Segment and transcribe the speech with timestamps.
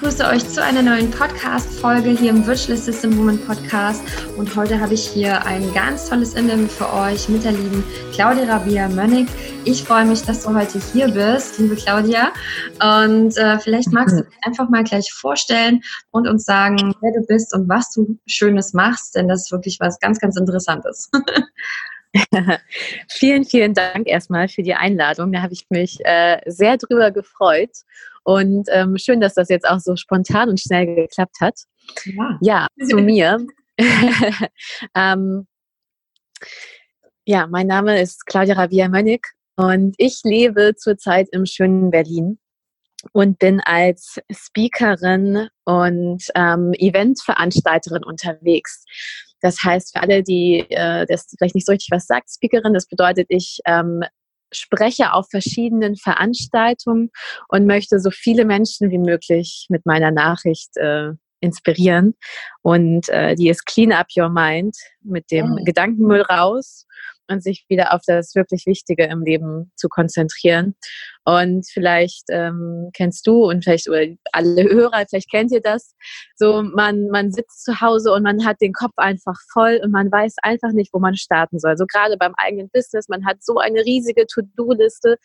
[0.00, 4.00] begrüße euch zu einer neuen Podcast-Folge hier im Virtual System Woman Podcast
[4.36, 7.82] und heute habe ich hier ein ganz tolles Interview für euch mit der lieben
[8.12, 9.26] Claudia Rabia Mönnig.
[9.64, 12.32] Ich freue mich, dass du heute hier bist, liebe Claudia
[12.80, 15.80] und äh, vielleicht magst du dich einfach mal gleich vorstellen
[16.12, 19.78] und uns sagen, wer du bist und was du Schönes machst, denn das ist wirklich
[19.80, 21.10] was ganz, ganz Interessantes.
[23.08, 25.32] vielen, vielen Dank erstmal für die Einladung.
[25.32, 27.70] Da habe ich mich äh, sehr drüber gefreut.
[28.28, 31.54] Und ähm, schön, dass das jetzt auch so spontan und schnell geklappt hat.
[32.04, 33.38] Ja, ja zu mir.
[34.94, 35.46] ähm,
[37.24, 42.38] ja, mein Name ist Claudia Ravia Mönnig und ich lebe zurzeit im schönen Berlin
[43.14, 48.84] und bin als Speakerin und ähm, Eventveranstalterin unterwegs.
[49.40, 52.88] Das heißt, für alle, die äh, das vielleicht nicht so richtig was sagt, Speakerin, das
[52.88, 54.02] bedeutet, ich ähm,
[54.52, 57.10] spreche auf verschiedenen Veranstaltungen
[57.48, 62.14] und möchte so viele Menschen wie möglich mit meiner Nachricht äh, inspirieren.
[62.62, 65.64] Und äh, die ist Clean Up Your Mind mit dem oh.
[65.64, 66.86] Gedankenmüll raus
[67.28, 70.74] und sich wieder auf das wirklich Wichtige im Leben zu konzentrieren.
[71.24, 75.94] Und vielleicht ähm, kennst du und vielleicht oder alle Hörer, vielleicht kennt ihr das.
[76.36, 80.10] So, man, man sitzt zu Hause und man hat den Kopf einfach voll und man
[80.10, 81.76] weiß einfach nicht, wo man starten soll.
[81.76, 85.16] So gerade beim eigenen Business, man hat so eine riesige To-Do-Liste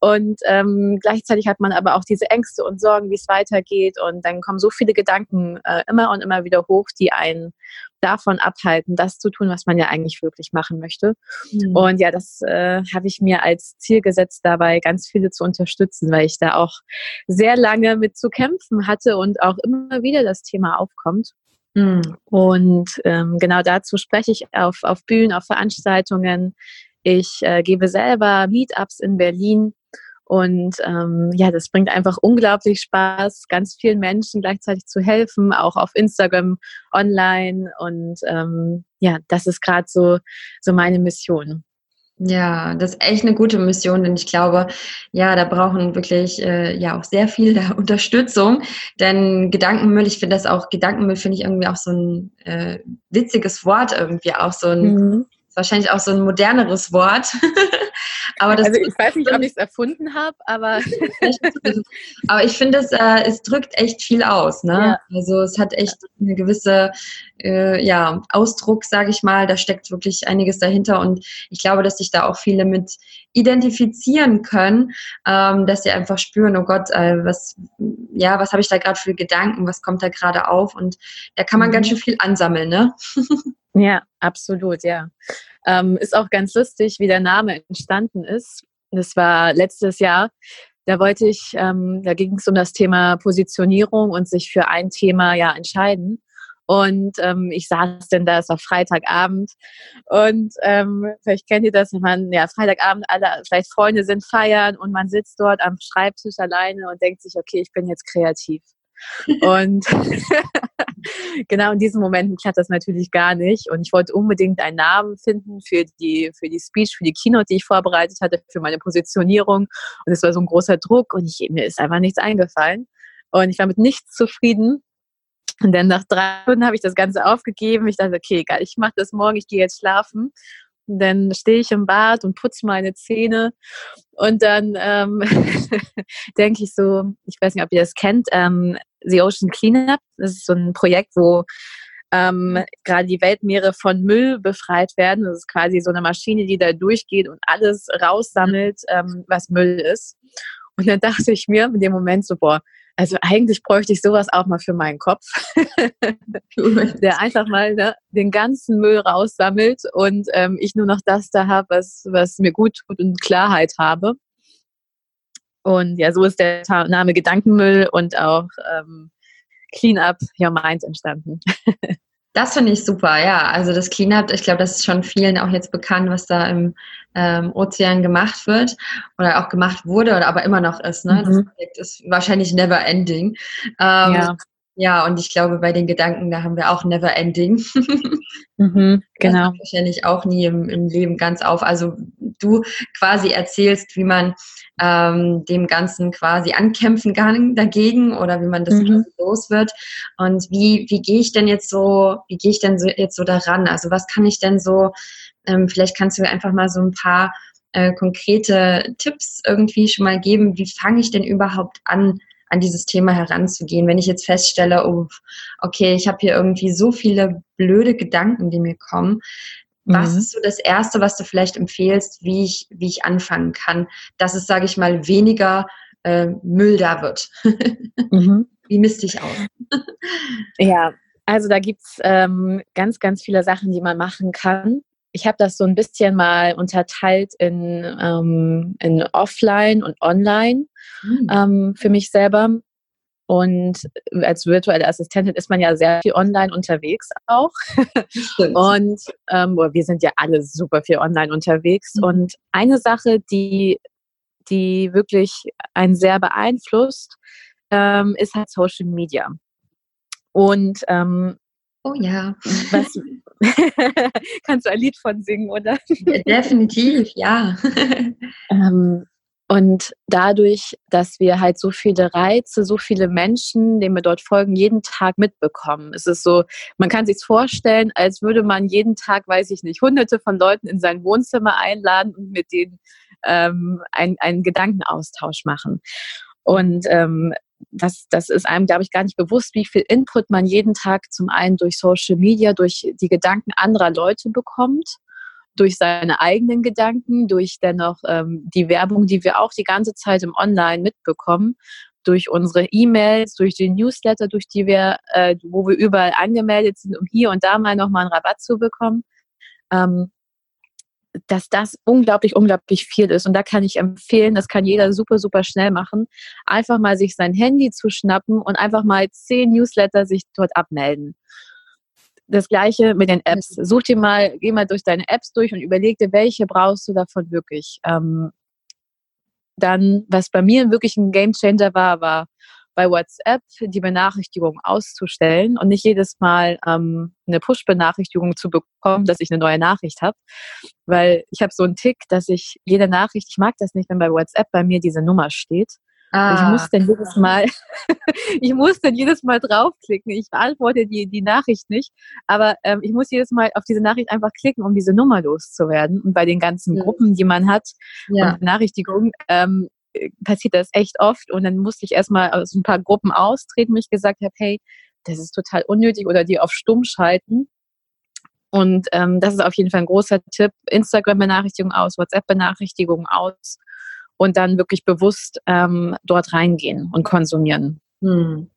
[0.00, 3.96] und ähm, gleichzeitig hat man aber auch diese Ängste und Sorgen, wie es weitergeht.
[4.00, 7.52] Und dann kommen so viele Gedanken äh, immer und immer wieder hoch, die einen
[8.00, 11.14] davon abhalten, das zu tun, was man ja eigentlich wirklich machen möchte.
[11.52, 11.76] Mhm.
[11.76, 16.10] Und ja, das äh, habe ich mir als Ziel gesetzt, dabei ganz viele zu unterstützen,
[16.10, 16.80] weil ich da auch
[17.26, 21.32] sehr lange mit zu kämpfen hatte und auch immer wieder das Thema aufkommt.
[21.74, 22.16] Mhm.
[22.24, 26.54] Und ähm, genau dazu spreche ich auf, auf Bühnen, auf Veranstaltungen.
[27.02, 29.74] Ich äh, gebe selber Meetups in Berlin
[30.28, 35.76] und ähm, ja, das bringt einfach unglaublich Spaß, ganz vielen Menschen gleichzeitig zu helfen, auch
[35.76, 36.58] auf Instagram,
[36.92, 37.72] online.
[37.78, 40.18] Und ähm, ja, das ist gerade so,
[40.60, 41.64] so meine Mission.
[42.18, 44.66] Ja, das ist echt eine gute Mission, denn ich glaube,
[45.12, 48.62] ja, da brauchen wirklich äh, ja auch sehr viel Unterstützung.
[49.00, 53.64] Denn Gedankenmüll, ich finde das auch, Gedankenmüll finde ich irgendwie auch so ein äh, witziges
[53.64, 55.26] Wort irgendwie, auch so ein mhm
[55.58, 57.26] wahrscheinlich auch so ein moderneres Wort.
[58.38, 60.80] aber das also ich weiß nicht, ob ich es erfunden habe, aber
[62.28, 64.64] aber ich finde, es, äh, es drückt echt viel aus.
[64.64, 64.72] Ne?
[64.72, 65.00] Ja.
[65.14, 66.92] Also es hat echt eine gewisse
[67.42, 69.46] äh, ja, Ausdruck, sage ich mal.
[69.46, 72.96] Da steckt wirklich einiges dahinter und ich glaube, dass sich da auch viele mit
[73.32, 74.92] identifizieren können,
[75.26, 77.56] ähm, dass sie einfach spüren, oh Gott, äh, was
[78.12, 80.96] ja, was habe ich da gerade für Gedanken, was kommt da gerade auf und
[81.36, 81.72] da kann man mhm.
[81.72, 82.94] ganz schön viel ansammeln, ne?
[83.74, 85.08] Ja, absolut, ja.
[85.66, 88.64] Ähm, ist auch ganz lustig, wie der Name entstanden ist.
[88.90, 90.30] Das war letztes Jahr.
[90.86, 94.90] Da wollte ich, ähm, da ging es um das Thema Positionierung und sich für ein
[94.90, 96.22] Thema ja entscheiden.
[96.70, 99.50] Und ähm, ich saß denn da, es war Freitagabend.
[100.04, 104.76] Und ähm, vielleicht kennt ihr das, wenn man, ja, Freitagabend, alle vielleicht Freunde sind feiern
[104.76, 108.62] und man sitzt dort am Schreibtisch alleine und denkt sich, okay, ich bin jetzt kreativ.
[109.42, 109.86] Und
[111.48, 113.70] genau in diesen Momenten klappt das natürlich gar nicht.
[113.70, 117.46] Und ich wollte unbedingt einen Namen finden für die, für die Speech, für die Keynote,
[117.48, 119.68] die ich vorbereitet hatte, für meine Positionierung.
[120.04, 122.88] Und es war so ein großer Druck und ich, mir ist einfach nichts eingefallen.
[123.30, 124.82] Und ich war mit nichts zufrieden.
[125.62, 127.88] Und dann nach drei Stunden habe ich das Ganze aufgegeben.
[127.88, 130.32] Ich dachte, okay, egal, ich mache das morgen, ich gehe jetzt schlafen.
[130.86, 133.52] Und dann stehe ich im Bad und putze meine Zähne.
[134.12, 135.20] Und dann ähm,
[136.38, 140.00] denke ich so, ich weiß nicht, ob ihr das kennt, ähm, The Ocean Cleanup.
[140.16, 141.44] Das ist so ein Projekt, wo
[142.10, 145.24] ähm, gerade die Weltmeere von Müll befreit werden.
[145.24, 149.78] Das ist quasi so eine Maschine, die da durchgeht und alles raussammelt, ähm, was Müll
[149.80, 150.16] ist.
[150.76, 152.62] Und dann dachte ich mir in dem Moment so, boah,
[152.98, 155.24] also eigentlich bräuchte ich sowas auch mal für meinen Kopf,
[156.56, 161.46] der einfach mal ne, den ganzen Müll raussammelt und ähm, ich nur noch das da
[161.46, 164.14] habe, was, was mir gut tut und Klarheit habe.
[165.62, 169.12] Und ja, so ist der Name Gedankenmüll und auch ähm,
[169.72, 171.38] Clean Up Your Mind entstanden.
[172.38, 173.48] Das finde ich super, ja.
[173.50, 176.72] Also das Cleanup, ich glaube, das ist schon vielen auch jetzt bekannt, was da im
[177.16, 178.76] ähm, Ozean gemacht wird
[179.18, 181.04] oder auch gemacht wurde oder aber immer noch ist.
[181.04, 181.14] Ne?
[181.14, 181.24] Mhm.
[181.24, 183.36] Das Projekt ist wahrscheinlich never ending.
[183.80, 184.36] Ähm, ja.
[184.80, 187.60] Ja, und ich glaube, bei den Gedanken, da haben wir auch never ending.
[188.58, 189.52] mhm, genau.
[189.58, 191.64] wahrscheinlich auch nie im, im, Leben ganz auf.
[191.64, 191.96] Also
[192.38, 192.62] du
[192.96, 194.36] quasi erzählst, wie man
[194.80, 199.04] ähm, dem Ganzen quasi ankämpfen kann dagegen oder wie man das mhm.
[199.18, 199.72] los wird.
[200.16, 203.24] Und wie, wie gehe ich denn jetzt so, wie gehe ich denn so jetzt so
[203.24, 203.66] daran?
[203.66, 204.92] Also was kann ich denn so,
[205.48, 207.34] ähm, vielleicht kannst du mir einfach mal so ein paar
[207.72, 210.56] äh, konkrete Tipps irgendwie schon mal geben.
[210.56, 213.86] Wie fange ich denn überhaupt an, an dieses Thema heranzugehen.
[213.86, 215.06] Wenn ich jetzt feststelle, oh,
[215.60, 219.20] okay, ich habe hier irgendwie so viele blöde Gedanken, die mir kommen,
[219.84, 220.18] was mhm.
[220.18, 223.86] ist so das Erste, was du vielleicht empfehlst, wie ich, wie ich anfangen kann,
[224.18, 225.66] dass es, sage ich mal, weniger
[226.02, 227.30] äh, Müll da wird?
[228.10, 228.48] mhm.
[228.68, 229.46] Wie misst dich aus?
[230.58, 230.92] ja,
[231.24, 234.82] also da gibt es ähm, ganz, ganz viele Sachen, die man machen kann.
[235.12, 240.66] Ich habe das so ein bisschen mal unterteilt in, ähm, in Offline und Online
[241.02, 241.26] mhm.
[241.30, 242.50] ähm, für mich selber.
[243.26, 243.82] Und
[244.22, 247.52] als virtuelle Assistentin ist man ja sehr viel online unterwegs auch.
[248.54, 251.94] und ähm, wir sind ja alle super viel online unterwegs.
[251.96, 252.04] Mhm.
[252.04, 253.80] Und eine Sache, die,
[254.48, 255.44] die wirklich
[255.74, 257.18] einen sehr beeinflusst,
[257.70, 259.28] ähm, ist halt Social Media.
[260.32, 261.36] Und ähm,
[261.90, 262.34] oh ja.
[262.70, 262.98] Was,
[264.44, 265.78] kannst du ein Lied von singen, oder?
[266.26, 267.56] Definitiv, ja.
[268.50, 269.04] ähm,
[269.50, 274.54] und dadurch, dass wir halt so viele Reize, so viele Menschen, denen wir dort folgen,
[274.54, 275.94] jeden Tag mitbekommen.
[275.94, 276.44] Es ist so,
[276.76, 280.66] man kann sich vorstellen, als würde man jeden Tag, weiß ich nicht, hunderte von Leuten
[280.66, 282.78] in sein Wohnzimmer einladen und mit denen
[283.24, 285.80] ähm, einen, einen Gedankenaustausch machen.
[286.42, 287.32] Und ähm,
[287.70, 291.12] das, das ist einem, glaube ich, gar nicht bewusst, wie viel Input man jeden Tag
[291.12, 294.98] zum einen durch Social Media, durch die Gedanken anderer Leute bekommt
[295.58, 300.22] durch seine eigenen Gedanken, durch dennoch ähm, die Werbung, die wir auch die ganze Zeit
[300.22, 301.56] im Online mitbekommen,
[302.04, 306.96] durch unsere E-Mails, durch die Newsletter, durch die wir, äh, wo wir überall angemeldet sind,
[306.96, 309.04] um hier und da mal nochmal einen Rabatt zu bekommen,
[309.72, 310.10] ähm,
[311.26, 313.26] dass das unglaublich, unglaublich viel ist.
[313.26, 316.06] Und da kann ich empfehlen, das kann jeder super, super schnell machen,
[316.46, 321.14] einfach mal sich sein Handy zu schnappen und einfach mal zehn Newsletter sich dort abmelden
[322.28, 323.56] das gleiche mit den Apps.
[323.56, 323.64] Mhm.
[323.64, 326.92] Such dir mal, geh mal durch deine Apps durch und überleg dir, welche brauchst du
[326.92, 327.80] davon wirklich.
[327.84, 328.30] Ähm,
[329.56, 332.28] dann, was bei mir wirklich ein Game Changer war, war
[332.78, 339.18] bei WhatsApp die Benachrichtigung auszustellen und nicht jedes Mal ähm, eine Push-Benachrichtigung zu bekommen, dass
[339.18, 340.16] ich eine neue Nachricht habe.
[340.86, 343.98] Weil ich habe so einen Tick, dass ich jede Nachricht, ich mag das nicht, wenn
[343.98, 345.72] bei WhatsApp bei mir diese Nummer steht.
[346.12, 346.36] Ah.
[346.36, 347.46] Ich muss dann jedes Mal,
[348.40, 350.12] ich muss dann jedes Mal draufklicken.
[350.12, 351.90] Ich beantworte die, die Nachricht nicht,
[352.28, 356.00] aber ähm, ich muss jedes Mal auf diese Nachricht einfach klicken, um diese Nummer loszuwerden.
[356.00, 356.84] Und bei den ganzen ja.
[356.84, 357.68] Gruppen, die man hat
[358.08, 358.34] ja.
[358.34, 359.68] und Benachrichtigungen, ähm,
[360.24, 361.30] passiert das echt oft.
[361.32, 364.60] Und dann musste ich erstmal aus ein paar Gruppen austreten, wo ich gesagt habe, hey,
[365.04, 367.48] das ist total unnötig oder die auf stumm schalten.
[368.50, 370.52] Und ähm, das ist auf jeden Fall ein großer Tipp.
[370.70, 373.58] Instagram-Benachrichtigungen aus, WhatsApp-Benachrichtigungen aus
[374.16, 377.80] und dann wirklich bewusst ähm, dort reingehen und konsumieren.
[378.02, 378.50] Hm.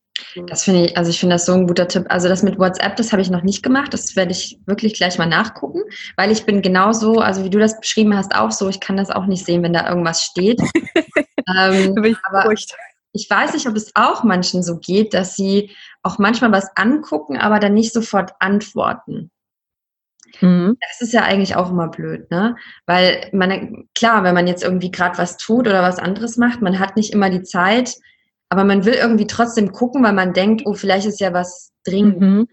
[0.46, 2.06] Das finde ich, also ich finde das so ein guter Tipp.
[2.08, 3.92] Also das mit WhatsApp, das habe ich noch nicht gemacht.
[3.92, 5.82] Das werde ich wirklich gleich mal nachgucken,
[6.16, 8.68] weil ich bin genauso, also wie du das beschrieben hast, auch so.
[8.68, 10.60] Ich kann das auch nicht sehen, wenn da irgendwas steht.
[11.56, 12.74] ähm, ich aber beruhigt.
[13.12, 15.70] ich weiß nicht, ob es auch manchen so geht, dass sie
[16.02, 19.30] auch manchmal was angucken, aber dann nicht sofort antworten.
[20.40, 20.76] Mhm.
[20.80, 22.56] Das ist ja eigentlich auch immer blöd, ne?
[22.86, 26.78] Weil man, klar, wenn man jetzt irgendwie gerade was tut oder was anderes macht, man
[26.78, 27.96] hat nicht immer die Zeit,
[28.52, 32.20] aber man will irgendwie trotzdem gucken, weil man denkt, oh, vielleicht ist ja was dringend.
[32.20, 32.48] Mhm.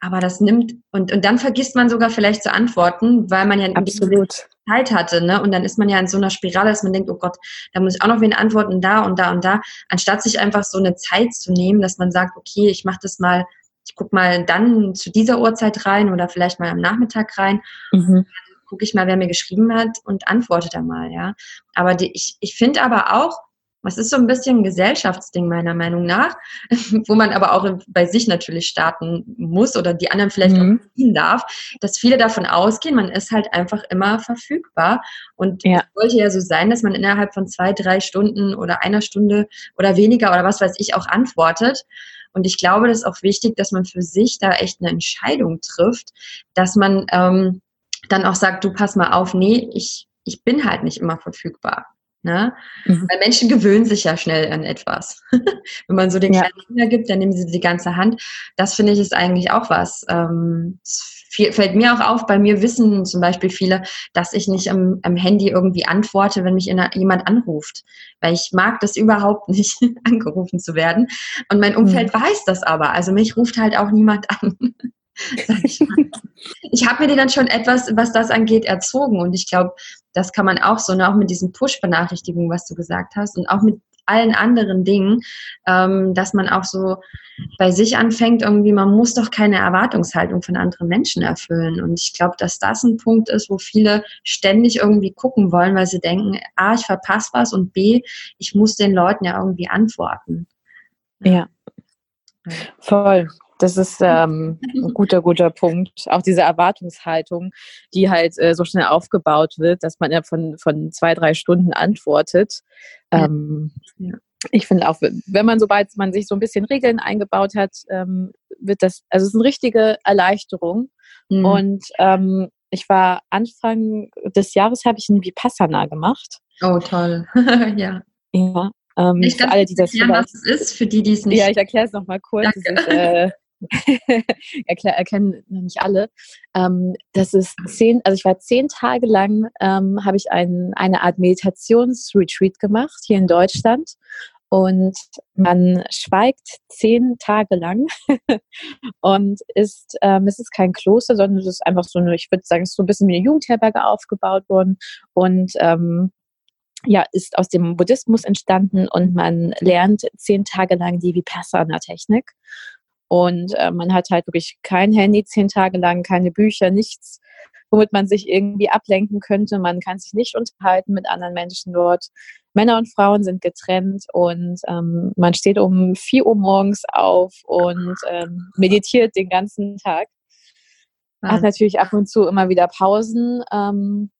[0.00, 3.68] Aber das nimmt, und, und dann vergisst man sogar vielleicht zu antworten, weil man ja
[3.74, 4.48] Absolut.
[4.66, 5.42] Zeit hatte, ne?
[5.42, 7.36] Und dann ist man ja in so einer Spirale, dass man denkt, oh Gott,
[7.74, 9.60] da muss ich auch noch wen antworten, da und da und da,
[9.90, 13.18] anstatt sich einfach so eine Zeit zu nehmen, dass man sagt, okay, ich mache das
[13.18, 13.44] mal
[13.86, 17.60] ich gucke mal dann zu dieser Uhrzeit rein oder vielleicht mal am Nachmittag rein.
[17.92, 18.24] Mhm.
[18.66, 21.34] gucke ich mal, wer mir geschrieben hat und antworte da mal, ja.
[21.74, 23.36] Aber die, ich, ich finde aber auch,
[23.88, 26.34] es ist so ein bisschen ein Gesellschaftsding meiner Meinung nach,
[27.06, 30.80] wo man aber auch bei sich natürlich starten muss oder die anderen vielleicht mhm.
[30.80, 35.02] auch ziehen darf, dass viele davon ausgehen, man ist halt einfach immer verfügbar.
[35.36, 35.78] Und ja.
[35.78, 39.48] es sollte ja so sein, dass man innerhalb von zwei, drei Stunden oder einer Stunde
[39.78, 41.84] oder weniger oder was weiß ich auch antwortet.
[42.32, 45.60] Und ich glaube, das ist auch wichtig, dass man für sich da echt eine Entscheidung
[45.60, 46.10] trifft,
[46.54, 47.60] dass man ähm,
[48.08, 51.86] dann auch sagt, du pass mal auf, nee, ich, ich bin halt nicht immer verfügbar.
[52.22, 52.52] Ne?
[52.84, 53.06] Mhm.
[53.08, 55.22] Weil Menschen gewöhnen sich ja schnell an etwas.
[55.30, 56.40] Wenn man so den ja.
[56.40, 58.22] kleinen Finger gibt, dann nehmen sie die ganze Hand.
[58.56, 60.04] Das finde ich ist eigentlich auch was.
[60.08, 60.80] Ähm,
[61.52, 65.16] fällt mir auch auf, bei mir wissen zum Beispiel viele, dass ich nicht am, am
[65.16, 67.84] Handy irgendwie antworte, wenn mich jemand anruft.
[68.20, 71.06] Weil ich mag das überhaupt nicht, angerufen zu werden.
[71.50, 72.20] Und mein Umfeld mhm.
[72.20, 72.92] weiß das aber.
[72.92, 74.56] Also mich ruft halt auch niemand an.
[75.64, 75.80] ich
[76.72, 79.20] ich habe mir die dann schon etwas, was das angeht, erzogen.
[79.20, 79.72] Und ich glaube,
[80.12, 83.46] das kann man auch so, ne, auch mit diesen Push-Benachrichtigungen, was du gesagt hast, und
[83.48, 85.20] auch mit allen anderen Dingen,
[85.66, 86.96] ähm, dass man auch so
[87.58, 91.80] bei sich anfängt, irgendwie, man muss doch keine Erwartungshaltung von anderen Menschen erfüllen.
[91.80, 95.86] Und ich glaube, dass das ein Punkt ist, wo viele ständig irgendwie gucken wollen, weil
[95.86, 98.02] sie denken, A, ich verpasse was und B,
[98.38, 100.46] ich muss den Leuten ja irgendwie antworten.
[101.20, 101.48] Ja.
[102.78, 103.28] Voll.
[103.60, 106.06] Das ist ähm, ein guter, guter Punkt.
[106.06, 107.50] Auch diese Erwartungshaltung,
[107.94, 111.74] die halt äh, so schnell aufgebaut wird, dass man ja von, von zwei, drei Stunden
[111.74, 112.60] antwortet.
[113.10, 114.14] Ähm, ja.
[114.50, 118.32] Ich finde auch, wenn man, sobald man sich so ein bisschen Regeln eingebaut hat, ähm,
[118.58, 120.88] wird das, also es ist eine richtige Erleichterung.
[121.28, 121.44] Mhm.
[121.44, 126.38] Und ähm, ich war Anfang des Jahres, habe ich ein Vipassana gemacht.
[126.62, 127.26] Oh, toll.
[127.76, 128.00] ja.
[128.32, 131.26] Ja, ähm, ich für alle, die das erklären, was es ist, für die, die es
[131.26, 131.38] nicht.
[131.38, 132.48] Ja, ich erkläre es nochmal kurz.
[132.64, 132.80] Danke.
[132.80, 133.30] Ist, äh,
[134.66, 136.10] erkennen nicht alle.
[136.54, 141.02] Ähm, das ist zehn, also ich war zehn Tage lang, ähm, habe ich ein, eine
[141.02, 143.94] Art Meditationsretreat gemacht hier in Deutschland.
[144.52, 144.98] Und
[145.34, 147.86] man schweigt zehn Tage lang
[149.00, 152.42] und ist, ähm, es ist kein Kloster, sondern es ist einfach so eine, ich würde
[152.44, 154.78] sagen, es ist so ein bisschen wie eine Jugendherberge aufgebaut worden.
[155.14, 156.10] Und ähm,
[156.84, 162.32] ja, ist aus dem Buddhismus entstanden und man lernt zehn Tage lang die Vipassana-Technik.
[163.10, 167.18] Und äh, man hat halt wirklich kein Handy zehn Tage lang, keine Bücher, nichts,
[167.68, 169.58] womit man sich irgendwie ablenken könnte.
[169.58, 172.06] Man kann sich nicht unterhalten mit anderen Menschen dort.
[172.54, 177.96] Männer und Frauen sind getrennt und ähm, man steht um 4 Uhr morgens auf und
[178.08, 180.06] ähm, meditiert den ganzen Tag.
[181.20, 183.42] Man hat natürlich ab und zu immer wieder Pausen.
[183.52, 184.10] Ähm,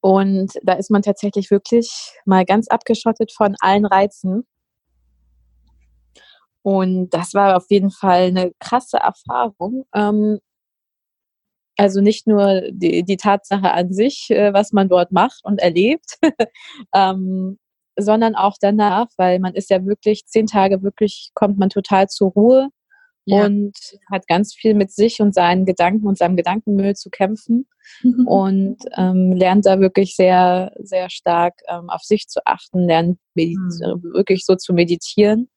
[0.00, 1.90] und da ist man tatsächlich wirklich
[2.24, 4.46] mal ganz abgeschottet von allen Reizen.
[6.62, 9.86] Und das war auf jeden Fall eine krasse Erfahrung.
[9.94, 10.40] Ähm,
[11.76, 16.18] also nicht nur die, die Tatsache an sich, äh, was man dort macht und erlebt,
[16.94, 17.58] ähm,
[17.96, 22.32] sondern auch danach, weil man ist ja wirklich zehn Tage wirklich, kommt man total zur
[22.32, 22.68] Ruhe
[23.24, 23.46] ja.
[23.46, 23.72] und
[24.10, 27.66] hat ganz viel mit sich und seinen Gedanken und seinem Gedankenmüll zu kämpfen
[28.02, 28.26] mhm.
[28.26, 34.02] und ähm, lernt da wirklich sehr, sehr stark ähm, auf sich zu achten, lernt mhm.
[34.12, 35.48] wirklich so zu meditieren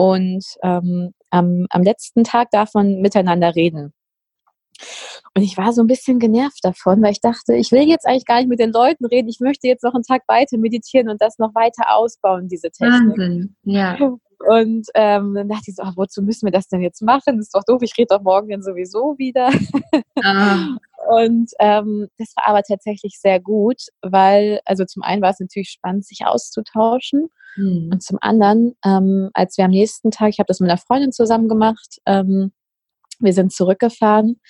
[0.00, 3.92] und ähm, am, am letzten Tag darf man miteinander reden.
[5.34, 8.24] Und ich war so ein bisschen genervt davon, weil ich dachte, ich will jetzt eigentlich
[8.24, 9.28] gar nicht mit den Leuten reden.
[9.28, 13.18] Ich möchte jetzt noch einen Tag weiter meditieren und das noch weiter ausbauen, diese Technik.
[13.18, 13.98] Wahnsinn, ja.
[14.48, 17.36] Und ähm, dann dachte ich so, ach, wozu müssen wir das denn jetzt machen?
[17.36, 19.50] Das ist doch doof, ich rede doch morgen dann sowieso wieder.
[20.24, 20.78] Ah.
[21.10, 25.68] Und ähm, das war aber tatsächlich sehr gut, weil, also zum einen war es natürlich
[25.68, 27.28] spannend, sich auszutauschen.
[27.56, 27.90] Mhm.
[27.92, 31.12] Und zum anderen, ähm, als wir am nächsten Tag, ich habe das mit einer Freundin
[31.12, 32.52] zusammen gemacht, ähm,
[33.18, 34.40] wir sind zurückgefahren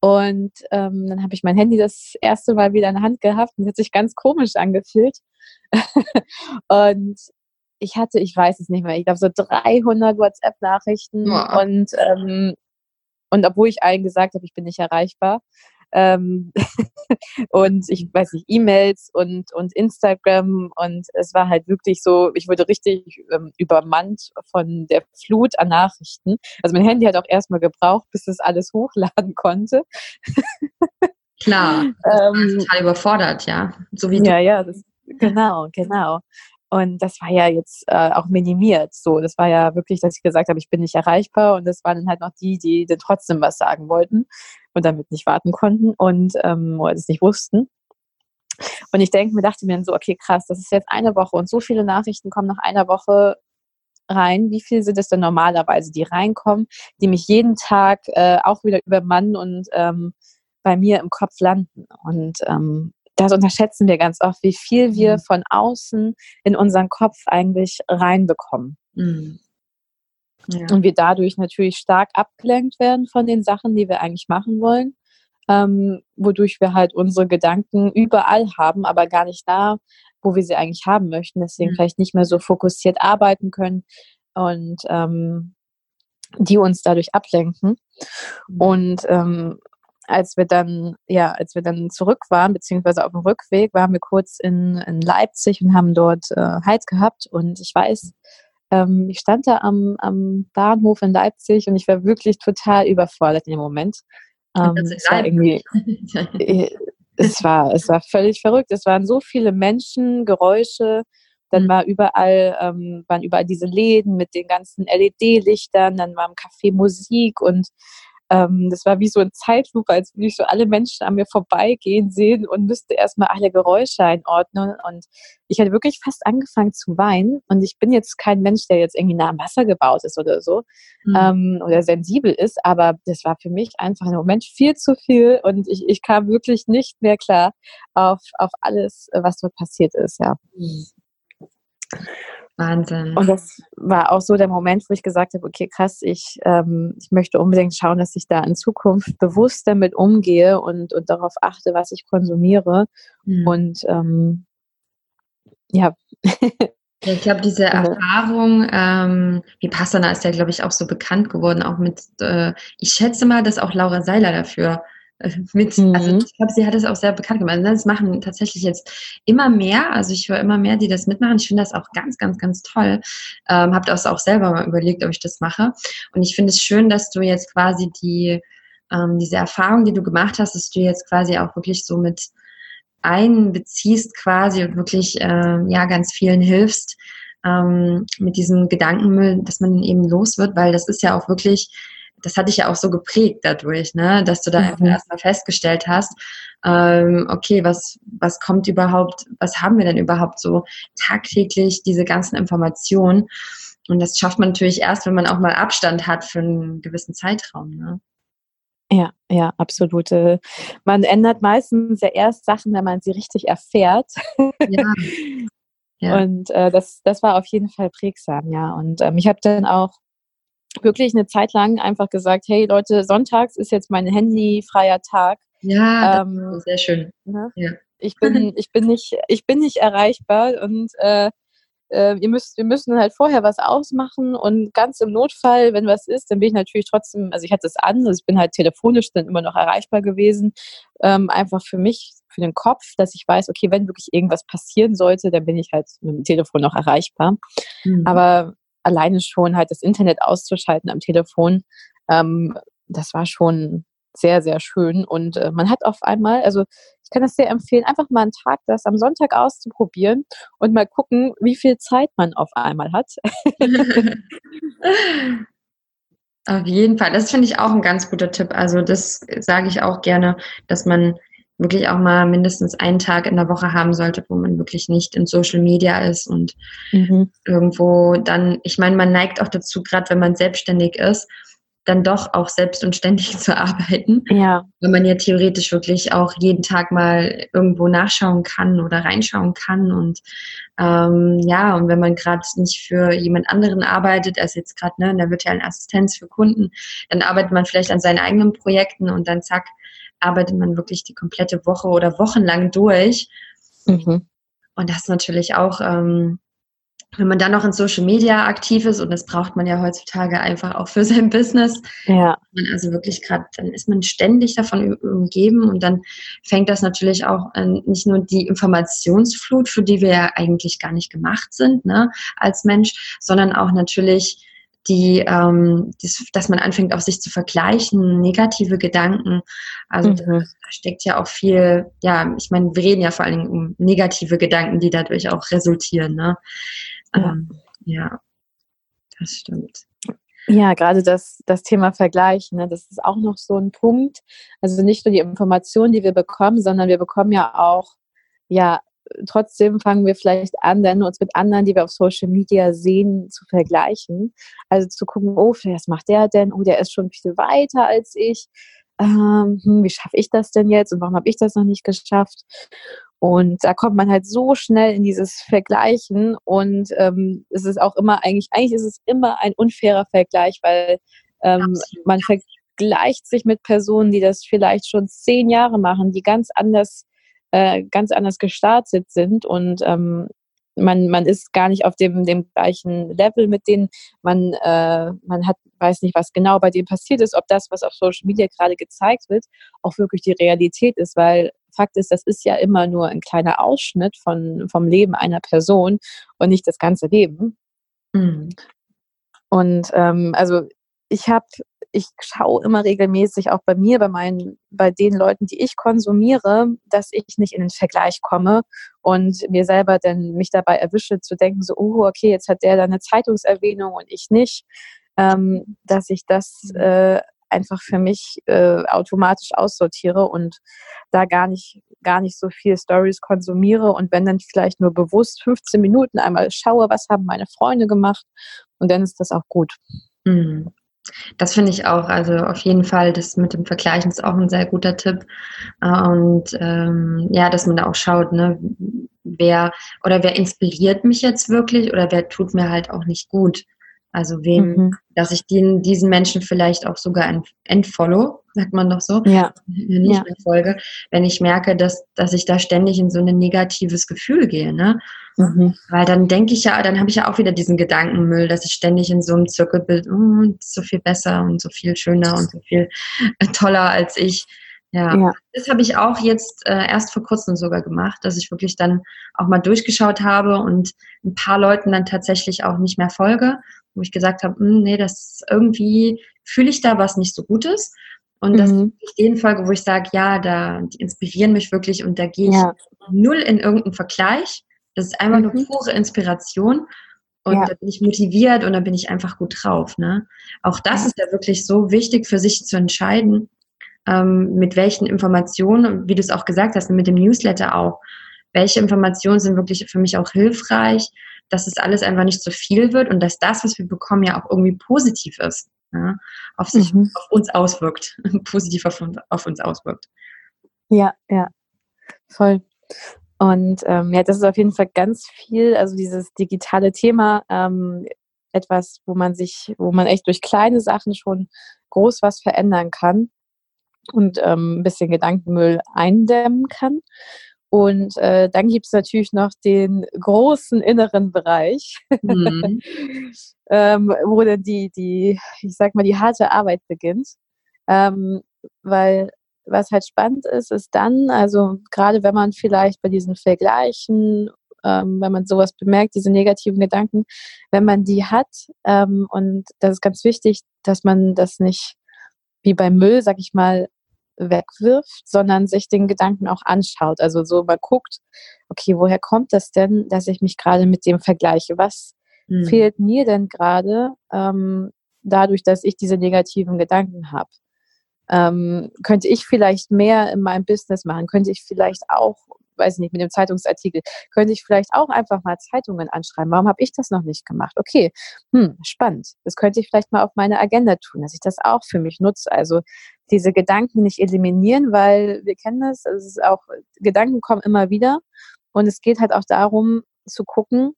[0.00, 3.52] und ähm, dann habe ich mein Handy das erste Mal wieder in der Hand gehabt
[3.56, 5.18] und es hat sich ganz komisch angefühlt.
[6.68, 7.18] und
[7.78, 12.54] ich hatte, ich weiß es nicht mehr, ich glaube so 300 WhatsApp-Nachrichten und, ähm,
[13.30, 15.40] und obwohl ich allen gesagt habe, ich bin nicht erreichbar,
[15.94, 16.52] ähm,
[17.50, 22.48] und ich weiß nicht, E-Mails und, und Instagram und es war halt wirklich so, ich
[22.48, 26.36] wurde richtig ähm, übermannt von der Flut an Nachrichten.
[26.62, 29.82] Also mein Handy hat auch erstmal gebraucht, bis es alles hochladen konnte.
[31.42, 33.72] Klar, ähm, total überfordert, ja.
[33.92, 36.20] So wie ja, ja, das, genau, genau.
[36.70, 38.94] Und das war ja jetzt äh, auch minimiert.
[38.94, 41.54] So, das war ja wirklich, dass ich gesagt habe, ich bin nicht erreichbar.
[41.54, 44.26] Und das waren dann halt noch die, die dann trotzdem was sagen wollten
[44.74, 47.68] und damit nicht warten konnten und ähm, oder es nicht wussten.
[48.92, 51.36] Und ich denke mir, dachte mir dann so, okay, krass, das ist jetzt eine Woche
[51.36, 53.36] und so viele Nachrichten kommen nach einer Woche
[54.08, 54.50] rein.
[54.50, 56.66] Wie viel sind es denn normalerweise, die reinkommen,
[57.00, 60.14] die mich jeden Tag äh, auch wieder übermannen und ähm,
[60.62, 61.86] bei mir im Kopf landen?
[62.04, 65.20] Und ähm, das unterschätzen wir ganz oft, wie viel wir mhm.
[65.20, 66.14] von außen
[66.44, 68.76] in unseren Kopf eigentlich reinbekommen.
[68.94, 69.40] Mhm.
[70.48, 70.66] Ja.
[70.72, 74.96] Und wir dadurch natürlich stark abgelenkt werden von den Sachen, die wir eigentlich machen wollen,
[75.48, 79.76] ähm, wodurch wir halt unsere Gedanken überall haben, aber gar nicht da,
[80.22, 81.40] wo wir sie eigentlich haben möchten.
[81.40, 81.74] Deswegen mhm.
[81.76, 83.84] vielleicht nicht mehr so fokussiert arbeiten können
[84.34, 85.54] und ähm,
[86.38, 87.76] die uns dadurch ablenken.
[88.48, 88.60] Mhm.
[88.60, 89.58] Und ähm,
[90.06, 94.00] als wir dann, ja, als wir dann zurück waren, beziehungsweise auf dem Rückweg, waren wir
[94.00, 97.26] kurz in, in Leipzig und haben dort äh, Halt gehabt.
[97.30, 98.12] Und ich weiß,
[98.74, 103.46] ähm, ich stand da am, am Bahnhof in Leipzig und ich war wirklich total überfordert
[103.46, 103.98] in dem Moment.
[104.56, 105.62] Ähm, es war irgendwie,
[106.38, 106.70] äh,
[107.16, 108.70] es war, es war völlig verrückt.
[108.70, 111.02] Es waren so viele Menschen, Geräusche.
[111.50, 111.68] Dann mhm.
[111.68, 115.96] war überall, ähm, waren überall diese Läden mit den ganzen LED-Lichtern.
[115.96, 117.68] Dann war im Café Musik und
[118.30, 121.26] ähm, das war wie so ein Zeitlupe, als würde ich so alle Menschen an mir
[121.26, 124.74] vorbeigehen sehen und müsste erstmal alle Geräusche einordnen.
[124.86, 125.04] Und
[125.48, 127.42] ich hatte wirklich fast angefangen zu weinen.
[127.48, 130.40] Und ich bin jetzt kein Mensch, der jetzt irgendwie nah am Wasser gebaut ist oder
[130.40, 130.62] so
[131.04, 131.16] mhm.
[131.16, 135.40] ähm, oder sensibel ist, aber das war für mich einfach im Moment viel zu viel
[135.42, 137.52] und ich, ich kam wirklich nicht mehr klar
[137.94, 140.34] auf, auf alles, was dort passiert ist, ja.
[140.56, 140.86] Mhm.
[142.56, 143.16] Wahnsinn.
[143.16, 146.94] Und das war auch so der Moment, wo ich gesagt habe, okay, krass, ich, ähm,
[147.00, 151.34] ich möchte unbedingt schauen, dass ich da in Zukunft bewusst damit umgehe und, und darauf
[151.42, 152.86] achte, was ich konsumiere.
[153.24, 153.46] Mhm.
[153.46, 154.46] Und ähm,
[155.72, 155.96] ja.
[157.00, 161.62] ich glaube, diese Erfahrung, ähm, wie Passana ist ja, glaube ich, auch so bekannt geworden,
[161.62, 164.84] auch mit, äh, ich schätze mal, dass auch Laura Seiler dafür
[165.52, 165.94] mit, mhm.
[165.94, 167.60] also ich glaube, sie hat es auch sehr bekannt gemacht.
[167.60, 171.36] Ne, das machen tatsächlich jetzt immer mehr, also ich höre immer mehr, die das mitmachen.
[171.36, 173.00] Ich finde das auch ganz, ganz, ganz toll.
[173.48, 175.72] Ähm, habe das auch selber mal überlegt, ob ich das mache.
[176.14, 178.40] Und ich finde es schön, dass du jetzt quasi die,
[178.92, 182.28] ähm, diese Erfahrung, die du gemacht hast, dass du jetzt quasi auch wirklich so mit
[183.02, 186.96] einbeziehst quasi und wirklich äh, ja ganz vielen hilfst
[187.44, 191.68] ähm, mit diesem Gedankenmüll, dass man eben los wird, weil das ist ja auch wirklich
[192.24, 194.24] das hat dich ja auch so geprägt dadurch, ne?
[194.24, 194.66] dass du da mhm.
[194.66, 196.12] einfach erstmal festgestellt hast,
[196.64, 200.64] ähm, okay, was, was kommt überhaupt, was haben wir denn überhaupt so
[200.96, 203.28] tagtäglich, diese ganzen Informationen.
[203.88, 207.14] Und das schafft man natürlich erst, wenn man auch mal Abstand hat für einen gewissen
[207.14, 207.76] Zeitraum.
[207.76, 208.00] Ne?
[208.90, 210.10] Ja, ja, absolut.
[210.10, 210.38] Äh,
[210.84, 214.10] man ändert meistens ja erst Sachen, wenn man sie richtig erfährt.
[214.68, 214.92] Ja.
[215.98, 216.18] ja.
[216.18, 218.72] Und äh, das, das war auf jeden Fall prägsam, ja.
[218.72, 219.98] Und ähm, ich habe dann auch
[220.82, 225.38] wirklich eine Zeit lang einfach gesagt, hey Leute, sonntags ist jetzt mein handyfreier Tag.
[225.60, 227.10] Ja, ähm, sehr schön.
[227.24, 227.50] Ne?
[227.56, 227.70] Ja.
[227.98, 231.30] Ich bin, ich bin nicht, ich bin nicht erreichbar und äh,
[231.94, 236.06] äh, ihr müsst, wir müssen halt vorher was ausmachen und ganz im Notfall, wenn was
[236.08, 238.52] ist, dann bin ich natürlich trotzdem, also ich hatte es an, also ich bin halt
[238.52, 240.52] telefonisch dann immer noch erreichbar gewesen,
[241.02, 244.94] ähm, einfach für mich, für den Kopf, dass ich weiß, okay, wenn wirklich irgendwas passieren
[244.96, 247.36] sollte, dann bin ich halt mit dem Telefon noch erreichbar.
[247.84, 248.02] Mhm.
[248.06, 248.54] Aber
[248.84, 251.64] alleine schon halt das Internet auszuschalten am Telefon,
[252.10, 252.56] ähm,
[252.86, 253.84] das war schon
[254.16, 255.04] sehr, sehr schön.
[255.04, 256.64] Und äh, man hat auf einmal, also
[257.02, 260.24] ich kann das sehr empfehlen, einfach mal einen Tag das am Sonntag auszuprobieren
[260.58, 263.10] und mal gucken, wie viel Zeit man auf einmal hat.
[266.46, 267.12] auf jeden Fall.
[267.12, 268.54] Das finde ich auch ein ganz guter Tipp.
[268.54, 270.36] Also das sage ich auch gerne,
[270.68, 271.18] dass man
[271.64, 275.16] wirklich auch mal mindestens einen Tag in der Woche haben sollte, wo man wirklich nicht
[275.16, 276.54] in Social Media ist und
[276.92, 277.32] mhm.
[277.44, 281.26] irgendwo dann, ich meine, man neigt auch dazu, gerade wenn man selbstständig ist,
[281.84, 284.24] dann doch auch selbst und ständig zu arbeiten.
[284.28, 284.64] Ja.
[284.80, 289.92] Wenn man ja theoretisch wirklich auch jeden Tag mal irgendwo nachschauen kann oder reinschauen kann.
[289.92, 290.20] Und
[290.78, 295.10] ähm, ja, und wenn man gerade nicht für jemand anderen arbeitet, als jetzt gerade ne,
[295.10, 296.70] in der virtuellen Assistenz für Kunden,
[297.10, 299.66] dann arbeitet man vielleicht an seinen eigenen Projekten und dann zack,
[300.20, 303.28] arbeitet man wirklich die komplette Woche oder wochenlang durch.
[303.86, 304.26] Mhm.
[304.74, 306.38] Und das ist natürlich auch, ähm,
[307.16, 310.40] wenn man dann noch in Social Media aktiv ist, und das braucht man ja heutzutage
[310.40, 312.36] einfach auch für sein Business, ja.
[312.72, 316.02] also wirklich gerade, dann ist man ständig davon umgeben und dann
[316.42, 320.92] fängt das natürlich auch an, nicht nur die Informationsflut, für die wir ja eigentlich gar
[320.92, 324.44] nicht gemacht sind, ne, als Mensch, sondern auch natürlich
[324.88, 329.40] die, ähm, das, dass man anfängt, auch sich zu vergleichen, negative Gedanken.
[329.88, 330.16] Also mhm.
[330.16, 333.74] da, steckt ja auch viel, ja, ich meine, wir reden ja vor allen Dingen um
[333.78, 336.14] negative Gedanken, die dadurch auch resultieren.
[336.14, 336.36] Ne?
[337.14, 337.32] Ja.
[337.32, 337.50] Ähm,
[337.84, 338.20] ja,
[339.18, 339.84] das stimmt.
[340.46, 344.20] Ja, gerade das, das Thema Vergleich, ne, das ist auch noch so ein Punkt.
[344.60, 347.94] Also nicht nur die Informationen, die wir bekommen, sondern wir bekommen ja auch
[348.48, 348.80] ja
[349.28, 353.30] trotzdem fangen wir vielleicht an, dann uns mit anderen, die wir auf Social Media sehen,
[353.30, 354.34] zu vergleichen.
[354.68, 356.52] Also zu gucken, oh, was macht der denn?
[356.52, 358.46] Oh, der ist schon viel weiter als ich.
[359.00, 361.84] Ähm, hm, wie schaffe ich das denn jetzt und warum habe ich das noch nicht
[361.84, 362.42] geschafft?
[363.24, 367.96] Und da kommt man halt so schnell in dieses Vergleichen und ähm, es ist auch
[367.96, 370.98] immer eigentlich, eigentlich ist es immer ein unfairer Vergleich, weil
[371.42, 376.50] ähm, man vergleicht sich mit Personen, die das vielleicht schon zehn Jahre machen, die ganz
[376.54, 377.06] anders
[377.50, 380.28] äh, ganz anders gestartet sind und ähm,
[380.76, 383.88] man, man ist gar nicht auf dem, dem gleichen Level mit denen.
[384.20, 387.84] Man, äh, man hat, weiß nicht, was genau bei denen passiert ist, ob das, was
[387.84, 389.44] auf Social Media gerade gezeigt wird,
[389.82, 393.60] auch wirklich die Realität ist, weil Fakt ist, das ist ja immer nur ein kleiner
[393.60, 395.98] Ausschnitt von, vom Leben einer Person
[396.38, 397.56] und nicht das ganze Leben.
[398.12, 398.50] Mhm.
[399.48, 400.62] Und ähm, also
[401.08, 401.46] ich habe
[401.94, 406.66] ich schaue immer regelmäßig auch bei mir, bei meinen, bei den Leuten, die ich konsumiere,
[406.86, 408.62] dass ich nicht in den Vergleich komme
[409.00, 412.76] und mir selber dann mich dabei erwische zu denken, so, oh, okay, jetzt hat der
[412.76, 414.64] da eine Zeitungserwähnung und ich nicht,
[415.16, 417.20] ähm, dass ich das äh,
[417.54, 420.58] einfach für mich äh, automatisch aussortiere und
[421.10, 425.42] da gar nicht, gar nicht so viel Stories konsumiere und wenn dann vielleicht nur bewusst
[425.44, 428.26] 15 Minuten einmal schaue, was haben meine Freunde gemacht
[428.78, 429.74] und dann ist das auch gut.
[430.24, 430.72] Mhm.
[431.36, 432.08] Das finde ich auch.
[432.08, 435.26] Also auf jeden Fall, das mit dem Vergleichen ist auch ein sehr guter Tipp.
[435.82, 438.58] Und ähm, ja, dass man da auch schaut, ne,
[439.22, 439.72] wer
[440.04, 443.64] oder wer inspiriert mich jetzt wirklich oder wer tut mir halt auch nicht gut.
[444.14, 444.90] Also wem, mhm.
[445.16, 449.52] dass ich den, diesen Menschen vielleicht auch sogar entfollow, sagt man doch so, ja.
[449.66, 450.22] nicht ja.
[450.22, 450.76] mehr folge,
[451.10, 454.72] wenn ich merke, dass, dass ich da ständig in so ein negatives Gefühl gehe.
[454.72, 455.00] Ne?
[455.36, 455.74] Mhm.
[455.88, 458.72] Weil dann denke ich ja, dann habe ich ja auch wieder diesen Gedankenmüll, dass ich
[458.72, 462.52] ständig in so einem Zirkel bin, oh, so viel besser und so viel schöner und
[462.52, 462.88] so viel
[463.40, 464.46] äh, toller als ich.
[464.92, 465.32] Ja, ja.
[465.52, 469.00] das habe ich auch jetzt äh, erst vor kurzem sogar gemacht, dass ich wirklich dann
[469.34, 470.92] auch mal durchgeschaut habe und
[471.24, 473.58] ein paar Leuten dann tatsächlich auch nicht mehr folge,
[473.94, 477.94] wo ich gesagt habe, hm, nee, das irgendwie fühle ich da was nicht so Gutes.
[478.40, 478.56] Und mhm.
[478.56, 482.26] dass ich den folge, wo ich sage, ja, da die inspirieren mich wirklich und da
[482.26, 482.74] gehe ich ja.
[483.10, 484.64] null in irgendeinen Vergleich.
[484.94, 485.50] Das ist einfach mhm.
[485.54, 486.86] nur pure Inspiration.
[487.44, 487.66] Und ja.
[487.66, 489.98] da bin ich motiviert und da bin ich einfach gut drauf.
[489.98, 490.26] Ne?
[490.62, 491.06] Auch das ja.
[491.08, 493.50] ist ja wirklich so wichtig für sich zu entscheiden,
[494.06, 498.00] ähm, mit welchen Informationen, wie du es auch gesagt hast, mit dem Newsletter auch,
[498.54, 501.08] welche Informationen sind wirklich für mich auch hilfreich,
[501.50, 504.42] dass es alles einfach nicht zu viel wird und dass das, was wir bekommen, ja
[504.42, 506.16] auch irgendwie positiv ist, ja,
[506.56, 507.10] auf sich, mhm.
[507.14, 510.08] auf uns auswirkt, positiv auf, auf, uns auswirkt.
[510.88, 511.48] Ja, ja,
[512.28, 512.62] voll.
[513.38, 518.06] Und ähm, ja, das ist auf jeden Fall ganz viel, also dieses digitale Thema, ähm,
[518.52, 521.48] etwas, wo man sich, wo man echt durch kleine Sachen schon
[521.90, 523.30] groß was verändern kann
[524.12, 527.00] und ähm, ein bisschen Gedankenmüll eindämmen kann.
[527.74, 532.80] Und äh, dann gibt es natürlich noch den großen inneren Bereich, mhm.
[533.68, 537.30] ähm, wo dann die, die, ich sag mal, die harte Arbeit beginnt.
[537.88, 538.42] Ähm,
[538.84, 539.32] weil
[539.66, 544.50] was halt spannend ist, ist dann, also gerade wenn man vielleicht bei diesen Vergleichen,
[544.84, 547.24] ähm, wenn man sowas bemerkt, diese negativen Gedanken,
[547.72, 551.96] wenn man die hat, ähm, und das ist ganz wichtig, dass man das nicht
[552.62, 553.88] wie beim Müll, sag ich mal,
[554.36, 557.20] wegwirft, sondern sich den Gedanken auch anschaut.
[557.20, 558.18] Also so mal guckt,
[558.68, 561.78] okay, woher kommt das denn, dass ich mich gerade mit dem vergleiche?
[561.78, 562.14] Was
[562.46, 562.64] mhm.
[562.64, 564.90] fehlt mir denn gerade ähm,
[565.22, 567.50] dadurch, dass ich diese negativen Gedanken habe?
[568.28, 571.26] Ähm, könnte ich vielleicht mehr in meinem Business machen?
[571.26, 572.36] Könnte ich vielleicht auch
[572.76, 576.50] weiß ich nicht, mit dem Zeitungsartikel, könnte ich vielleicht auch einfach mal Zeitungen anschreiben.
[576.50, 577.74] Warum habe ich das noch nicht gemacht?
[577.76, 578.12] Okay,
[578.52, 579.28] hm, spannend.
[579.44, 582.20] Das könnte ich vielleicht mal auf meine Agenda tun, dass ich das auch für mich
[582.20, 582.50] nutze.
[582.52, 582.80] Also
[583.30, 586.60] diese Gedanken nicht eliminieren, weil wir kennen das, es ist auch,
[586.96, 588.20] Gedanken kommen immer wieder.
[588.72, 590.94] Und es geht halt auch darum zu gucken,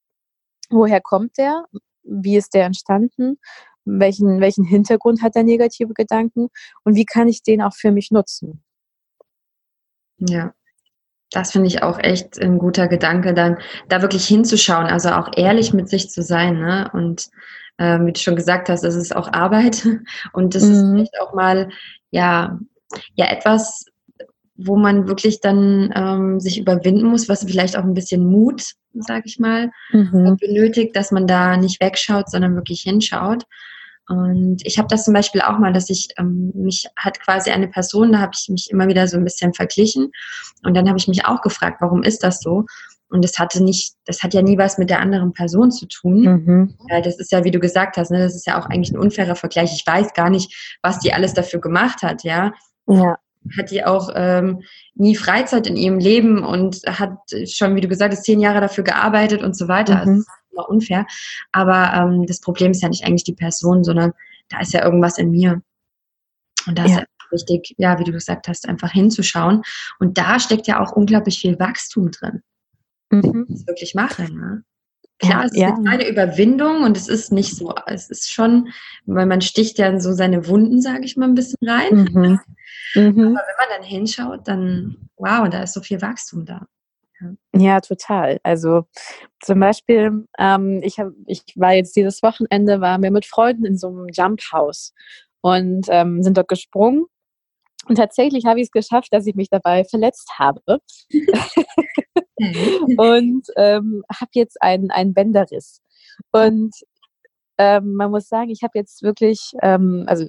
[0.70, 1.66] woher kommt der?
[2.02, 3.38] Wie ist der entstanden?
[3.84, 6.48] Welchen, welchen Hintergrund hat der negative Gedanken?
[6.84, 8.64] Und wie kann ich den auch für mich nutzen?
[10.18, 10.54] Ja,
[11.32, 13.58] das finde ich auch echt ein guter Gedanke, dann
[13.88, 16.60] da wirklich hinzuschauen, also auch ehrlich mit sich zu sein.
[16.60, 16.90] Ne?
[16.92, 17.28] Und
[17.78, 19.86] ähm, wie du schon gesagt hast, das ist auch Arbeit
[20.32, 20.72] und das mhm.
[20.72, 21.68] ist vielleicht auch mal
[22.10, 22.58] ja,
[23.14, 23.86] ja etwas,
[24.56, 29.24] wo man wirklich dann ähm, sich überwinden muss, was vielleicht auch ein bisschen Mut, sage
[29.26, 30.36] ich mal, mhm.
[30.40, 33.44] benötigt, dass man da nicht wegschaut, sondern wirklich hinschaut.
[34.08, 37.68] Und ich habe das zum Beispiel auch mal, dass ich ähm, mich hat quasi eine
[37.68, 40.12] Person, da habe ich mich immer wieder so ein bisschen verglichen
[40.62, 42.66] und dann habe ich mich auch gefragt, warum ist das so?
[43.08, 46.22] Und das hatte nicht, das hat ja nie was mit der anderen Person zu tun.
[46.22, 46.74] Mhm.
[46.88, 48.98] Ja, das ist ja, wie du gesagt hast, ne, das ist ja auch eigentlich ein
[48.98, 49.72] unfairer Vergleich.
[49.72, 52.52] Ich weiß gar nicht, was die alles dafür gemacht hat, ja.
[52.88, 53.16] Ja.
[53.56, 54.62] Hat die auch ähm,
[54.94, 58.82] nie Freizeit in ihrem Leben und hat schon, wie du gesagt hast, zehn Jahre dafür
[58.82, 60.04] gearbeitet und so weiter.
[60.04, 60.24] Mhm.
[60.56, 61.06] Immer unfair.
[61.52, 64.12] Aber ähm, das Problem ist ja nicht eigentlich die Person, sondern
[64.48, 65.62] da ist ja irgendwas in mir.
[66.66, 66.88] Und da ja.
[66.88, 69.62] ist ja wichtig, ja, wie du gesagt hast, einfach hinzuschauen.
[69.98, 72.42] Und da steckt ja auch unglaublich viel Wachstum drin.
[73.10, 73.46] Mhm.
[73.48, 74.38] Das wirklich machen.
[74.38, 74.64] Ne?
[75.18, 75.74] Klar, es ist ja.
[75.86, 78.68] eine Überwindung und es ist nicht so, es ist schon,
[79.06, 82.08] weil man sticht ja so seine Wunden, sage ich mal, ein bisschen rein.
[82.12, 82.40] Mhm.
[82.94, 83.20] Mhm.
[83.20, 86.66] Aber wenn man dann hinschaut, dann, wow, da ist so viel Wachstum da.
[87.54, 88.38] Ja, total.
[88.42, 88.84] Also
[89.40, 93.78] zum Beispiel, ähm, ich, hab, ich war jetzt dieses Wochenende, waren wir mit Freunden in
[93.78, 94.92] so einem Jump House
[95.40, 97.06] und ähm, sind dort gesprungen.
[97.88, 100.80] Und tatsächlich habe ich es geschafft, dass ich mich dabei verletzt habe.
[102.96, 105.80] und ähm, habe jetzt einen, einen Bänderriss.
[106.32, 106.74] Und
[107.58, 110.26] ähm, man muss sagen, ich habe jetzt wirklich, ähm, also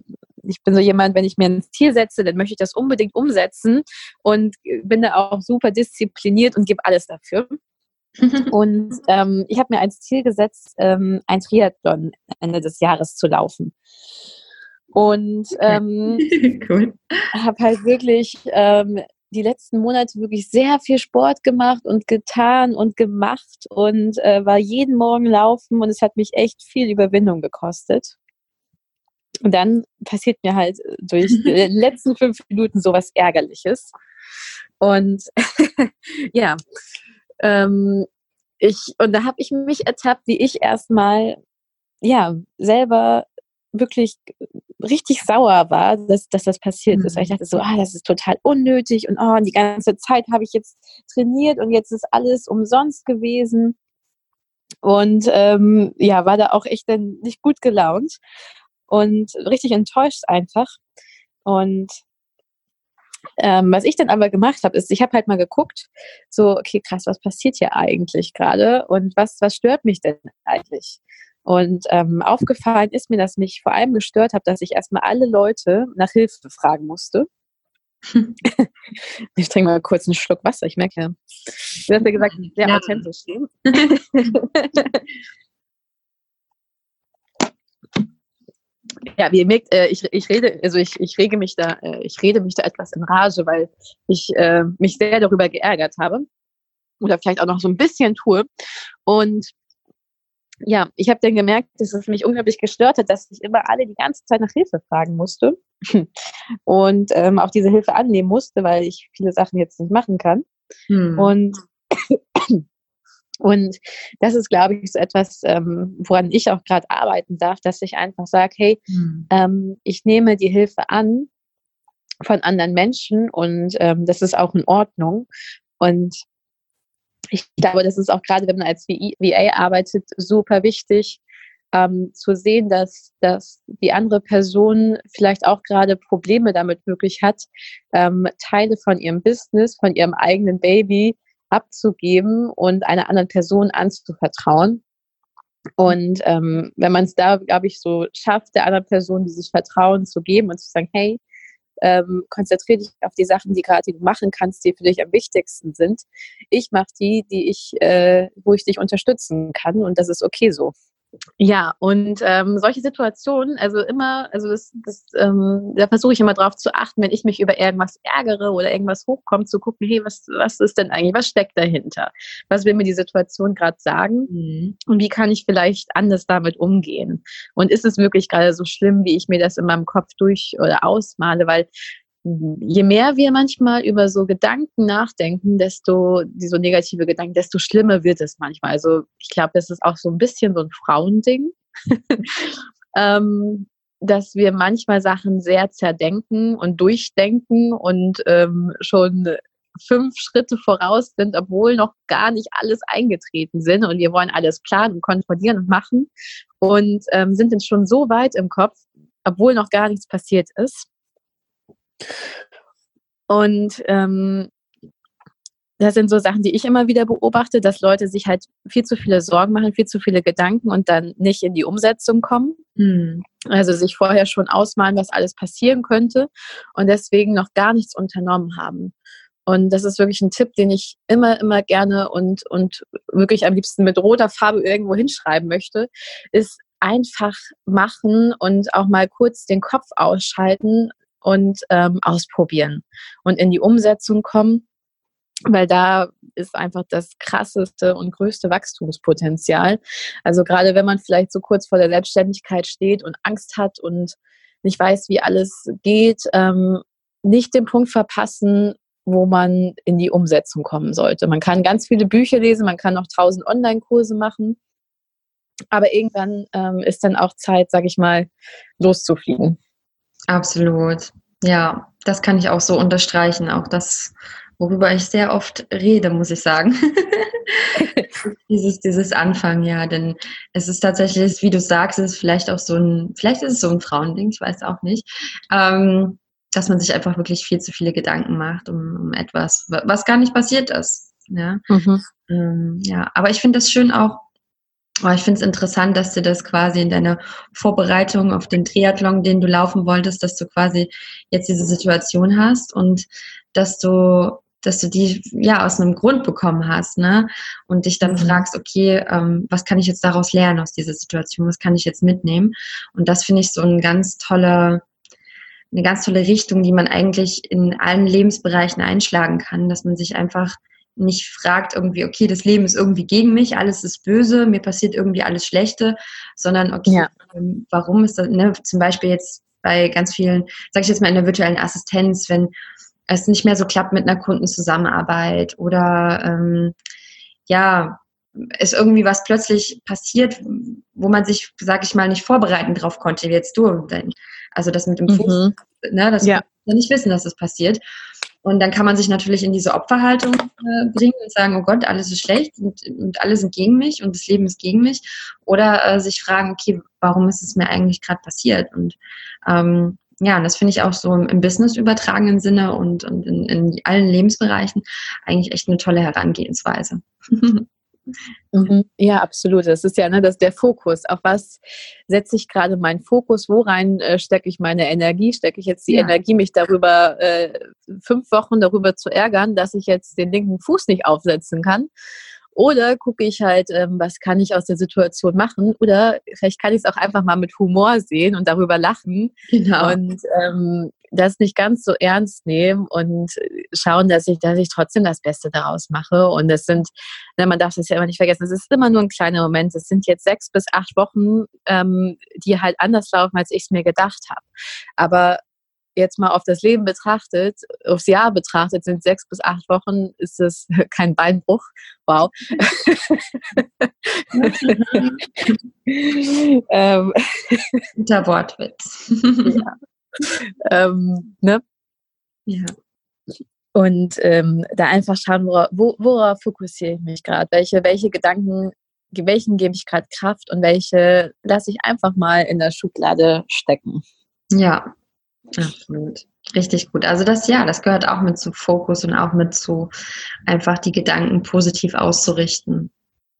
[0.48, 3.16] ich bin so jemand, wenn ich mir ein Ziel setze, dann möchte ich das unbedingt
[3.16, 3.84] umsetzen
[4.24, 7.48] und bin da auch super diszipliniert und gebe alles dafür.
[8.52, 13.28] und ähm, ich habe mir als Ziel gesetzt, ähm, ein Triathlon Ende des Jahres zu
[13.28, 13.74] laufen.
[14.88, 16.18] Und ähm,
[16.70, 16.94] cool.
[17.34, 19.00] habe halt wirklich ähm,
[19.32, 24.58] die letzten Monate wirklich sehr viel Sport gemacht und getan und gemacht und äh, war
[24.58, 28.18] jeden Morgen laufen und es hat mich echt viel Überwindung gekostet.
[29.44, 33.92] Und dann passiert mir halt durch die letzten fünf Minuten sowas Ärgerliches.
[34.80, 35.24] Und
[36.34, 36.58] ja,
[37.42, 38.06] ähm,
[38.60, 41.38] ich, und da habe ich mich ertappt, wie ich erstmal
[42.02, 43.26] ja selber
[43.72, 44.18] wirklich
[44.84, 47.16] richtig sauer war, dass, dass das passiert ist.
[47.16, 47.34] Weil ich mhm.
[47.34, 50.78] dachte so, ah, das ist total unnötig und oh, die ganze Zeit habe ich jetzt
[51.14, 53.78] trainiert und jetzt ist alles umsonst gewesen.
[54.82, 58.18] Und ähm, ja, war da auch echt dann nicht gut gelaunt
[58.88, 60.68] und richtig enttäuscht einfach.
[61.44, 61.92] Und
[63.38, 65.90] ähm, was ich dann aber gemacht habe, ist, ich habe halt mal geguckt,
[66.30, 71.00] so, okay, krass, was passiert hier eigentlich gerade und was, was stört mich denn eigentlich?
[71.44, 75.26] Und ähm, aufgefallen ist mir, dass mich vor allem gestört hat, dass ich erstmal alle
[75.26, 77.26] Leute nach Hilfe fragen musste.
[79.36, 80.68] ich trinke mal kurz einen Schluck Wasser.
[80.68, 82.78] Ich merke, du hast ja gesagt, sehr ja.
[82.78, 83.24] authentisch.
[89.18, 92.02] ja, wie ihr merkt, äh, ich, ich rede, also ich, ich rege mich da, äh,
[92.04, 93.70] ich rede mich da etwas in Rage, weil
[94.08, 96.20] ich äh, mich sehr darüber geärgert habe.
[97.00, 98.44] Oder vielleicht auch noch so ein bisschen tue.
[99.04, 99.52] Und
[100.60, 103.86] ja, ich habe dann gemerkt, dass es mich unglaublich gestört hat, dass ich immer alle
[103.86, 105.58] die ganze Zeit nach Hilfe fragen musste
[106.64, 110.44] und ähm, auch diese Hilfe annehmen musste, weil ich viele Sachen jetzt nicht machen kann.
[110.88, 111.20] Hm.
[111.20, 111.58] Und
[113.38, 113.78] und
[114.20, 117.96] das ist, glaube ich, so etwas, ähm, woran ich auch gerade arbeiten darf, dass ich
[117.96, 119.28] einfach sage, hey, hm.
[119.30, 121.30] ähm, ich nehme die Hilfe an
[122.24, 125.28] von anderen Menschen und ähm, das ist auch in Ordnung.
[125.78, 126.16] Und
[127.30, 131.20] ich glaube, das ist auch gerade, wenn man als VA arbeitet, super wichtig,
[131.74, 137.44] ähm, zu sehen, dass, dass die andere Person vielleicht auch gerade Probleme damit wirklich hat,
[137.94, 141.18] ähm, Teile von ihrem Business, von ihrem eigenen Baby
[141.50, 144.84] abzugeben und einer anderen Person anzuvertrauen.
[145.76, 150.06] Und ähm, wenn man es da, glaube ich, so schafft, der anderen Person dieses Vertrauen
[150.06, 151.20] zu geben und zu sagen, hey,
[151.82, 155.12] ähm, konzentriere dich auf die Sachen, die gerade du machen kannst, die für dich am
[155.12, 156.02] wichtigsten sind.
[156.50, 160.52] Ich mache die, die ich, äh, wo ich dich unterstützen kann und das ist okay
[160.52, 160.74] so.
[161.38, 166.34] Ja, und ähm, solche Situationen, also immer, also das, das ähm, da versuche ich immer
[166.34, 170.04] drauf zu achten, wenn ich mich über irgendwas ärgere oder irgendwas hochkommt, zu gucken, hey,
[170.04, 172.12] was, was ist denn eigentlich, was steckt dahinter?
[172.50, 174.28] Was will mir die Situation gerade sagen?
[174.30, 174.78] Mhm.
[174.86, 177.24] Und wie kann ich vielleicht anders damit umgehen?
[177.56, 180.56] Und ist es wirklich gerade so schlimm, wie ich mir das in meinem Kopf durch
[180.60, 181.48] oder ausmale?
[181.48, 181.68] Weil
[182.60, 188.04] je mehr wir manchmal über so Gedanken nachdenken, desto, die so negative Gedanken, desto schlimmer
[188.04, 188.72] wird es manchmal.
[188.72, 191.52] Also ich glaube, das ist auch so ein bisschen so ein Frauending,
[192.98, 193.68] ähm,
[194.00, 199.28] dass wir manchmal Sachen sehr zerdenken und durchdenken und ähm, schon
[199.86, 204.60] fünf Schritte voraus sind, obwohl noch gar nicht alles eingetreten sind und wir wollen alles
[204.62, 206.10] planen und kontrollieren und machen
[206.60, 208.78] und ähm, sind dann schon so weit im Kopf,
[209.24, 210.88] obwohl noch gar nichts passiert ist.
[213.28, 214.50] Und ähm,
[215.80, 218.96] das sind so Sachen, die ich immer wieder beobachte, dass Leute sich halt viel zu
[218.96, 222.56] viele Sorgen machen, viel zu viele Gedanken und dann nicht in die Umsetzung kommen.
[222.76, 223.22] Mhm.
[223.48, 226.28] Also sich vorher schon ausmalen, was alles passieren könnte
[226.74, 228.94] und deswegen noch gar nichts unternommen haben.
[229.46, 232.82] Und das ist wirklich ein Tipp, den ich immer, immer gerne und, und
[233.14, 235.88] wirklich am liebsten mit roter Farbe irgendwo hinschreiben möchte,
[236.32, 240.90] ist einfach machen und auch mal kurz den Kopf ausschalten,
[241.28, 242.84] und ähm, ausprobieren
[243.26, 244.66] und in die Umsetzung kommen,
[245.44, 249.80] weil da ist einfach das krasseste und größte Wachstumspotenzial.
[250.24, 254.14] Also gerade wenn man vielleicht so kurz vor der Selbstständigkeit steht und Angst hat und
[254.64, 256.82] nicht weiß, wie alles geht, ähm,
[257.24, 261.28] nicht den Punkt verpassen, wo man in die Umsetzung kommen sollte.
[261.28, 264.58] Man kann ganz viele Bücher lesen, man kann noch tausend Online-Kurse machen,
[265.70, 268.30] aber irgendwann ähm, ist dann auch Zeit, sage ich mal,
[268.80, 269.58] loszufliegen.
[270.28, 271.12] Absolut.
[271.44, 273.50] Ja, das kann ich auch so unterstreichen.
[273.50, 274.14] Auch das,
[274.60, 276.76] worüber ich sehr oft rede, muss ich sagen.
[278.50, 280.16] dieses, dieses Anfangen, ja, denn
[280.54, 283.62] es ist tatsächlich, wie du sagst, es ist vielleicht auch so ein, vielleicht ist es
[283.62, 285.08] so ein Frauending, ich weiß auch nicht,
[285.52, 286.20] ähm,
[286.54, 290.18] dass man sich einfach wirklich viel zu viele Gedanken macht um, um etwas, was gar
[290.18, 291.14] nicht passiert ist.
[291.28, 292.02] Ja, mhm.
[292.30, 294.20] ähm, ja aber ich finde das schön auch,
[295.02, 297.20] aber ich finde es interessant, dass du das quasi in deiner
[297.54, 300.90] Vorbereitung auf den Triathlon, den du laufen wolltest, dass du quasi
[301.30, 303.06] jetzt diese Situation hast und
[303.54, 307.28] dass du dass du die ja aus einem Grund bekommen hast, ne?
[307.68, 308.18] Und dich dann mhm.
[308.18, 311.48] fragst, okay, ähm, was kann ich jetzt daraus lernen aus dieser Situation?
[311.48, 312.54] Was kann ich jetzt mitnehmen?
[312.94, 314.82] Und das finde ich so ein ganz toller,
[315.72, 320.16] eine ganz tolle Richtung, die man eigentlich in allen Lebensbereichen einschlagen kann, dass man sich
[320.16, 320.56] einfach
[320.98, 324.96] nicht fragt irgendwie, okay, das Leben ist irgendwie gegen mich, alles ist böse, mir passiert
[324.96, 325.96] irgendwie alles Schlechte,
[326.36, 327.10] sondern okay, ja.
[327.34, 331.10] Ähm, warum ist das, ne, zum Beispiel jetzt bei ganz vielen, sage ich jetzt mal
[331.10, 332.50] in der virtuellen Assistenz, wenn
[333.08, 336.74] es nicht mehr so klappt mit einer Kundenzusammenarbeit oder ähm,
[337.48, 338.00] ja,
[338.60, 340.42] ist irgendwie was plötzlich passiert,
[340.94, 343.88] wo man sich, sag ich mal, nicht vorbereiten drauf konnte, wie jetzt du.
[344.52, 345.56] Also das mit dem Fuß, mhm.
[345.92, 346.42] ne, das ja.
[346.66, 347.80] wir nicht wissen, dass das passiert.
[348.48, 351.84] Und dann kann man sich natürlich in diese Opferhaltung äh, bringen und sagen, oh Gott,
[351.86, 355.02] alles ist schlecht und, und, alle sind gegen mich und das Leben ist gegen mich.
[355.46, 358.74] Oder äh, sich fragen, okay, warum ist es mir eigentlich gerade passiert?
[358.74, 358.96] Und
[359.46, 363.50] ähm, ja, und das finde ich auch so im Business übertragenen Sinne und, und in,
[363.50, 364.82] in allen Lebensbereichen
[365.26, 367.02] eigentlich echt eine tolle Herangehensweise.
[368.52, 368.86] Mhm.
[368.98, 369.68] Ja, absolut.
[369.68, 371.06] Das ist ja ne, das der Fokus.
[371.06, 371.60] Auf was
[372.08, 373.50] setze ich gerade meinen Fokus?
[373.50, 375.34] Worein äh, stecke ich meine Energie?
[375.34, 376.02] Stecke ich jetzt die ja.
[376.02, 377.54] Energie, mich darüber äh,
[378.02, 381.90] fünf Wochen darüber zu ärgern, dass ich jetzt den linken Fuß nicht aufsetzen kann?
[382.58, 385.76] Oder gucke ich halt, ähm, was kann ich aus der Situation machen?
[385.80, 389.36] Oder vielleicht kann ich es auch einfach mal mit Humor sehen und darüber lachen.
[389.52, 389.94] Genau.
[389.94, 393.32] Und ähm, das nicht ganz so ernst nehmen und
[393.74, 396.28] schauen, dass ich, dass ich trotzdem das Beste daraus mache.
[396.28, 396.90] Und es sind,
[397.38, 399.76] ne, man darf das ja immer nicht vergessen, es ist immer nur ein kleiner Moment.
[399.76, 403.72] Es sind jetzt sechs bis acht Wochen, ähm, die halt anders laufen, als ich es
[403.72, 404.46] mir gedacht habe.
[404.96, 405.40] Aber
[405.96, 410.40] jetzt mal auf das Leben betrachtet, aufs Jahr betrachtet, sind sechs bis acht Wochen, ist
[410.40, 411.64] es kein Beinbruch.
[412.06, 412.30] Wow.
[416.70, 417.14] ähm,
[417.96, 419.12] Guter Wortwitz.
[419.24, 419.76] ja.
[420.72, 421.62] Ähm, ne?
[422.46, 422.66] ja.
[423.74, 427.48] Und ähm, da einfach schauen, worauf, worauf fokussiere ich mich gerade?
[427.52, 428.72] Welche, welche Gedanken,
[429.12, 434.02] welchen gebe ich gerade Kraft und welche lasse ich einfach mal in der Schublade stecken?
[434.52, 434.96] Ja,
[435.56, 436.26] Absolut.
[436.56, 437.06] Richtig gut.
[437.06, 439.90] Also das ja, das gehört auch mit zu Fokus und auch mit zu
[440.46, 442.92] einfach die Gedanken positiv auszurichten.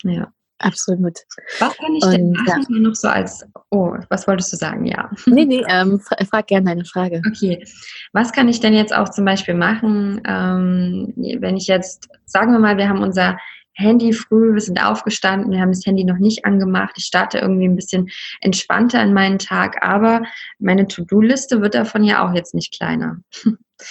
[0.04, 0.32] Ja.
[0.60, 1.20] Absolut.
[1.60, 2.80] Was kann ich und, denn machen ja.
[2.80, 4.86] noch so als, oh, was wolltest du sagen?
[4.86, 5.10] Ja.
[5.28, 7.22] Nee, nee, ähm, fra frag gerne deine Frage.
[7.28, 7.64] Okay.
[8.14, 12.60] Was kann ich denn jetzt auch zum Beispiel machen, ähm, wenn ich jetzt, sagen wir
[12.60, 13.38] mal, wir haben unser
[13.78, 16.96] Handy früh, wir sind aufgestanden, wir haben das Handy noch nicht angemacht.
[16.98, 18.10] Ich starte irgendwie ein bisschen
[18.42, 20.24] entspannter in meinen Tag, aber
[20.58, 23.20] meine To-Do-Liste wird davon ja auch jetzt nicht kleiner.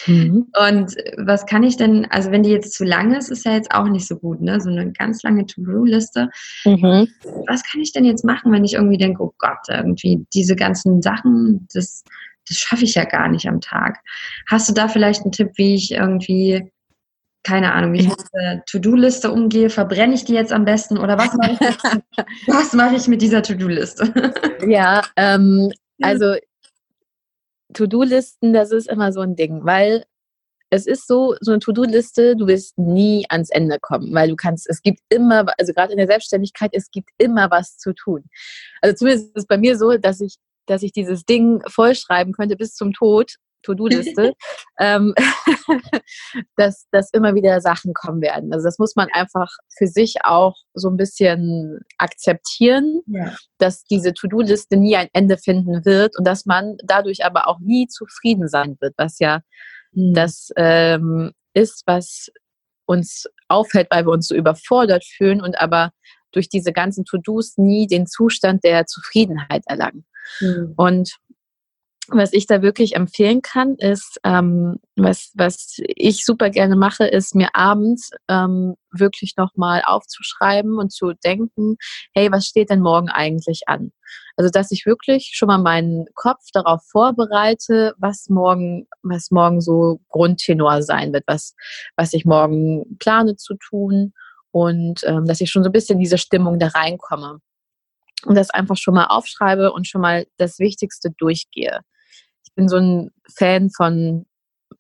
[0.07, 0.49] Mhm.
[0.69, 3.71] Und was kann ich denn, also wenn die jetzt zu lang ist, ist ja jetzt
[3.71, 4.61] auch nicht so gut, ne?
[4.61, 6.31] So eine ganz lange To-Do-Liste.
[6.65, 7.07] Mhm.
[7.47, 11.01] Was kann ich denn jetzt machen, wenn ich irgendwie denke, oh Gott, irgendwie diese ganzen
[11.01, 12.03] Sachen, das,
[12.49, 14.01] das schaffe ich ja gar nicht am Tag.
[14.51, 16.73] Hast du da vielleicht einen Tipp, wie ich irgendwie
[17.47, 21.17] keine Ahnung, wie ich mit der To-Do-Liste umgehe, verbrenne ich die jetzt am besten oder
[21.17, 21.61] was mache ich,
[22.49, 24.13] was mache ich mit dieser To-Do-Liste?
[24.67, 25.71] ja, ähm,
[26.03, 26.35] also
[27.73, 30.05] To-Do-Listen, das ist immer so ein Ding, weil
[30.71, 34.69] es ist so, so eine To-Do-Liste, du wirst nie ans Ende kommen, weil du kannst,
[34.69, 38.25] es gibt immer, also gerade in der Selbstständigkeit, es gibt immer was zu tun.
[38.83, 40.35] Also zumindest ist es bei mir so, dass ich,
[40.67, 44.35] dass ich dieses Ding vollschreiben könnte bis zum Tod To-Do-Liste,
[44.79, 45.15] ähm,
[46.57, 48.53] dass, dass immer wieder Sachen kommen werden.
[48.53, 53.35] Also das muss man einfach für sich auch so ein bisschen akzeptieren, ja.
[53.59, 57.89] dass diese To-Do-Liste nie ein Ende finden wird und dass man dadurch aber auch nie
[57.89, 59.41] zufrieden sein wird, was ja
[59.93, 60.15] mhm.
[60.15, 62.31] das ähm, ist, was
[62.87, 65.91] uns auffällt, weil wir uns so überfordert fühlen und aber
[66.33, 70.05] durch diese ganzen To-Dos nie den Zustand der Zufriedenheit erlangen.
[70.41, 70.75] Mhm.
[70.77, 71.17] Und
[72.09, 77.35] was ich da wirklich empfehlen kann, ist, ähm, was, was ich super gerne mache, ist
[77.35, 81.77] mir abends ähm, wirklich nochmal aufzuschreiben und zu denken,
[82.15, 83.93] hey, was steht denn morgen eigentlich an?
[84.37, 90.01] Also, dass ich wirklich schon mal meinen Kopf darauf vorbereite, was morgen, was morgen so
[90.09, 91.55] Grundtenor sein wird, was,
[91.97, 94.13] was ich morgen plane zu tun
[94.53, 97.41] und ähm, dass ich schon so ein bisschen in diese Stimmung da reinkomme
[98.27, 101.81] und das einfach schon mal aufschreibe und schon mal das Wichtigste durchgehe
[102.57, 104.27] bin so ein Fan von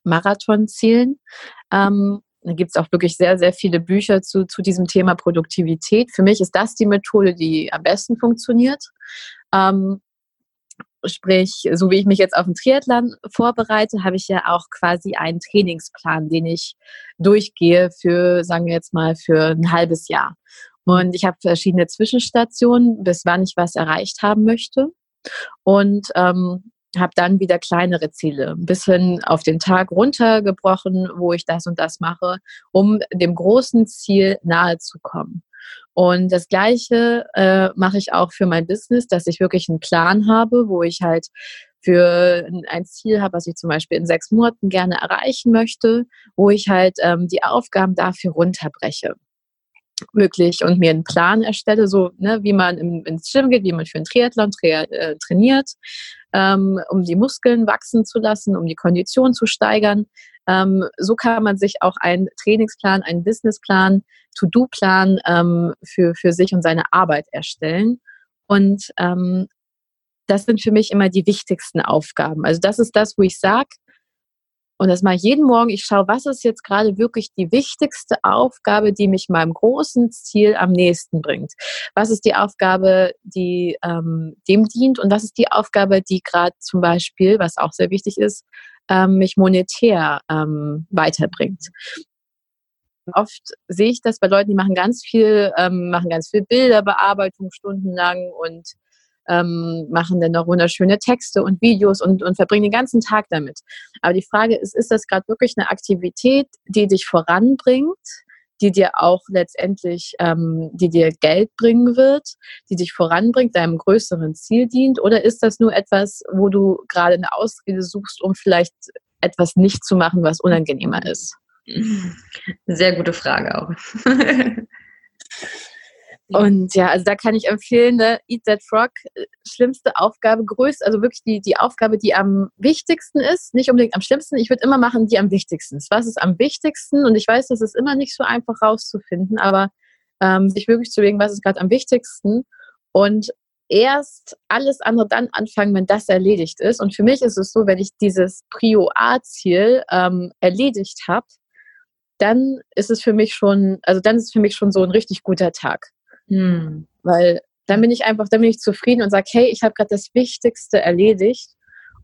[0.02, 1.20] Marathonzielen.
[1.72, 6.10] Ähm, da gibt es auch wirklich sehr, sehr viele Bücher zu, zu diesem Thema Produktivität.
[6.14, 8.82] Für mich ist das die Methode, die am besten funktioniert.
[9.52, 10.00] Ähm,
[11.04, 15.14] sprich, so wie ich mich jetzt auf den Triathlon vorbereite, habe ich ja auch quasi
[15.14, 16.76] einen Trainingsplan, den ich
[17.18, 20.36] durchgehe für, sagen wir jetzt mal, für ein halbes Jahr.
[20.84, 24.88] Und ich habe verschiedene Zwischenstationen, bis wann ich was erreicht haben möchte.
[25.64, 31.44] Und ähm, habe dann wieder kleinere Ziele, ein bisschen auf den Tag runtergebrochen, wo ich
[31.44, 32.38] das und das mache,
[32.72, 35.42] um dem großen Ziel nahe zu kommen.
[35.94, 40.28] Und das Gleiche äh, mache ich auch für mein Business, dass ich wirklich einen Plan
[40.28, 41.28] habe, wo ich halt
[41.86, 46.50] für ein Ziel habe, was ich zum Beispiel in sechs Monaten gerne erreichen möchte, wo
[46.50, 49.14] ich halt ähm, die Aufgaben dafür runterbreche.
[50.12, 53.72] Wirklich und mir einen Plan erstelle, so ne, wie man im, ins Gym geht, wie
[53.72, 55.70] man für einen Triathlon tra äh, trainiert,
[56.36, 60.04] ähm, um die Muskeln wachsen zu lassen, um die Kondition zu steigern.
[60.46, 64.04] Ähm, so kann man sich auch einen Trainingsplan, einen Businessplan,
[64.38, 68.00] To-Do-Plan ähm, für, für sich und seine Arbeit erstellen.
[68.46, 69.46] Und ähm,
[70.26, 72.44] das sind für mich immer die wichtigsten Aufgaben.
[72.44, 73.70] Also das ist das, wo ich sage,
[74.78, 75.70] und das mache ich jeden Morgen.
[75.70, 80.54] Ich schaue, was ist jetzt gerade wirklich die wichtigste Aufgabe, die mich meinem großen Ziel
[80.54, 81.52] am nächsten bringt.
[81.94, 86.54] Was ist die Aufgabe, die ähm, dem dient und was ist die Aufgabe, die gerade
[86.58, 88.44] zum Beispiel, was auch sehr wichtig ist,
[88.90, 91.68] ähm, mich monetär ähm, weiterbringt.
[93.12, 97.50] Oft sehe ich das bei Leuten, die machen ganz viel, ähm, machen ganz viel Bilderbearbeitung
[97.52, 98.68] stundenlang und
[99.28, 103.60] ähm, machen dann noch wunderschöne Texte und Videos und, und verbringen den ganzen Tag damit.
[104.02, 107.98] Aber die Frage ist, ist das gerade wirklich eine Aktivität, die dich voranbringt?
[108.62, 112.36] die dir auch letztendlich, ähm, die dir Geld bringen wird,
[112.70, 115.00] die dich voranbringt, deinem größeren Ziel dient?
[115.00, 118.72] Oder ist das nur etwas, wo du gerade eine Ausrede suchst, um vielleicht
[119.20, 121.36] etwas nicht zu machen, was unangenehmer ist?
[122.66, 123.70] Sehr gute Frage auch.
[126.28, 130.84] Und ja, also da kann ich empfehlen, ne, Eat That Frog, äh, schlimmste Aufgabe, größt,
[130.84, 134.64] also wirklich die, die Aufgabe, die am wichtigsten ist, nicht unbedingt am schlimmsten, ich würde
[134.64, 135.90] immer machen, die am wichtigsten ist.
[135.90, 137.06] Was ist am wichtigsten?
[137.06, 139.70] Und ich weiß, das ist immer nicht so einfach rauszufinden, aber
[140.20, 142.44] ähm, sich wirklich zu überlegen, was ist gerade am wichtigsten
[142.92, 143.30] und
[143.68, 146.80] erst alles andere dann anfangen, wenn das erledigt ist.
[146.80, 151.26] Und für mich ist es so, wenn ich dieses Prio A-Ziel ähm, erledigt habe,
[152.18, 154.90] dann ist es für mich schon, also dann ist es für mich schon so ein
[154.90, 155.90] richtig guter Tag.
[156.28, 156.86] Hm.
[157.02, 159.88] Weil dann bin ich einfach, dann bin ich zufrieden und sage, hey, ich habe gerade
[159.90, 161.50] das Wichtigste erledigt.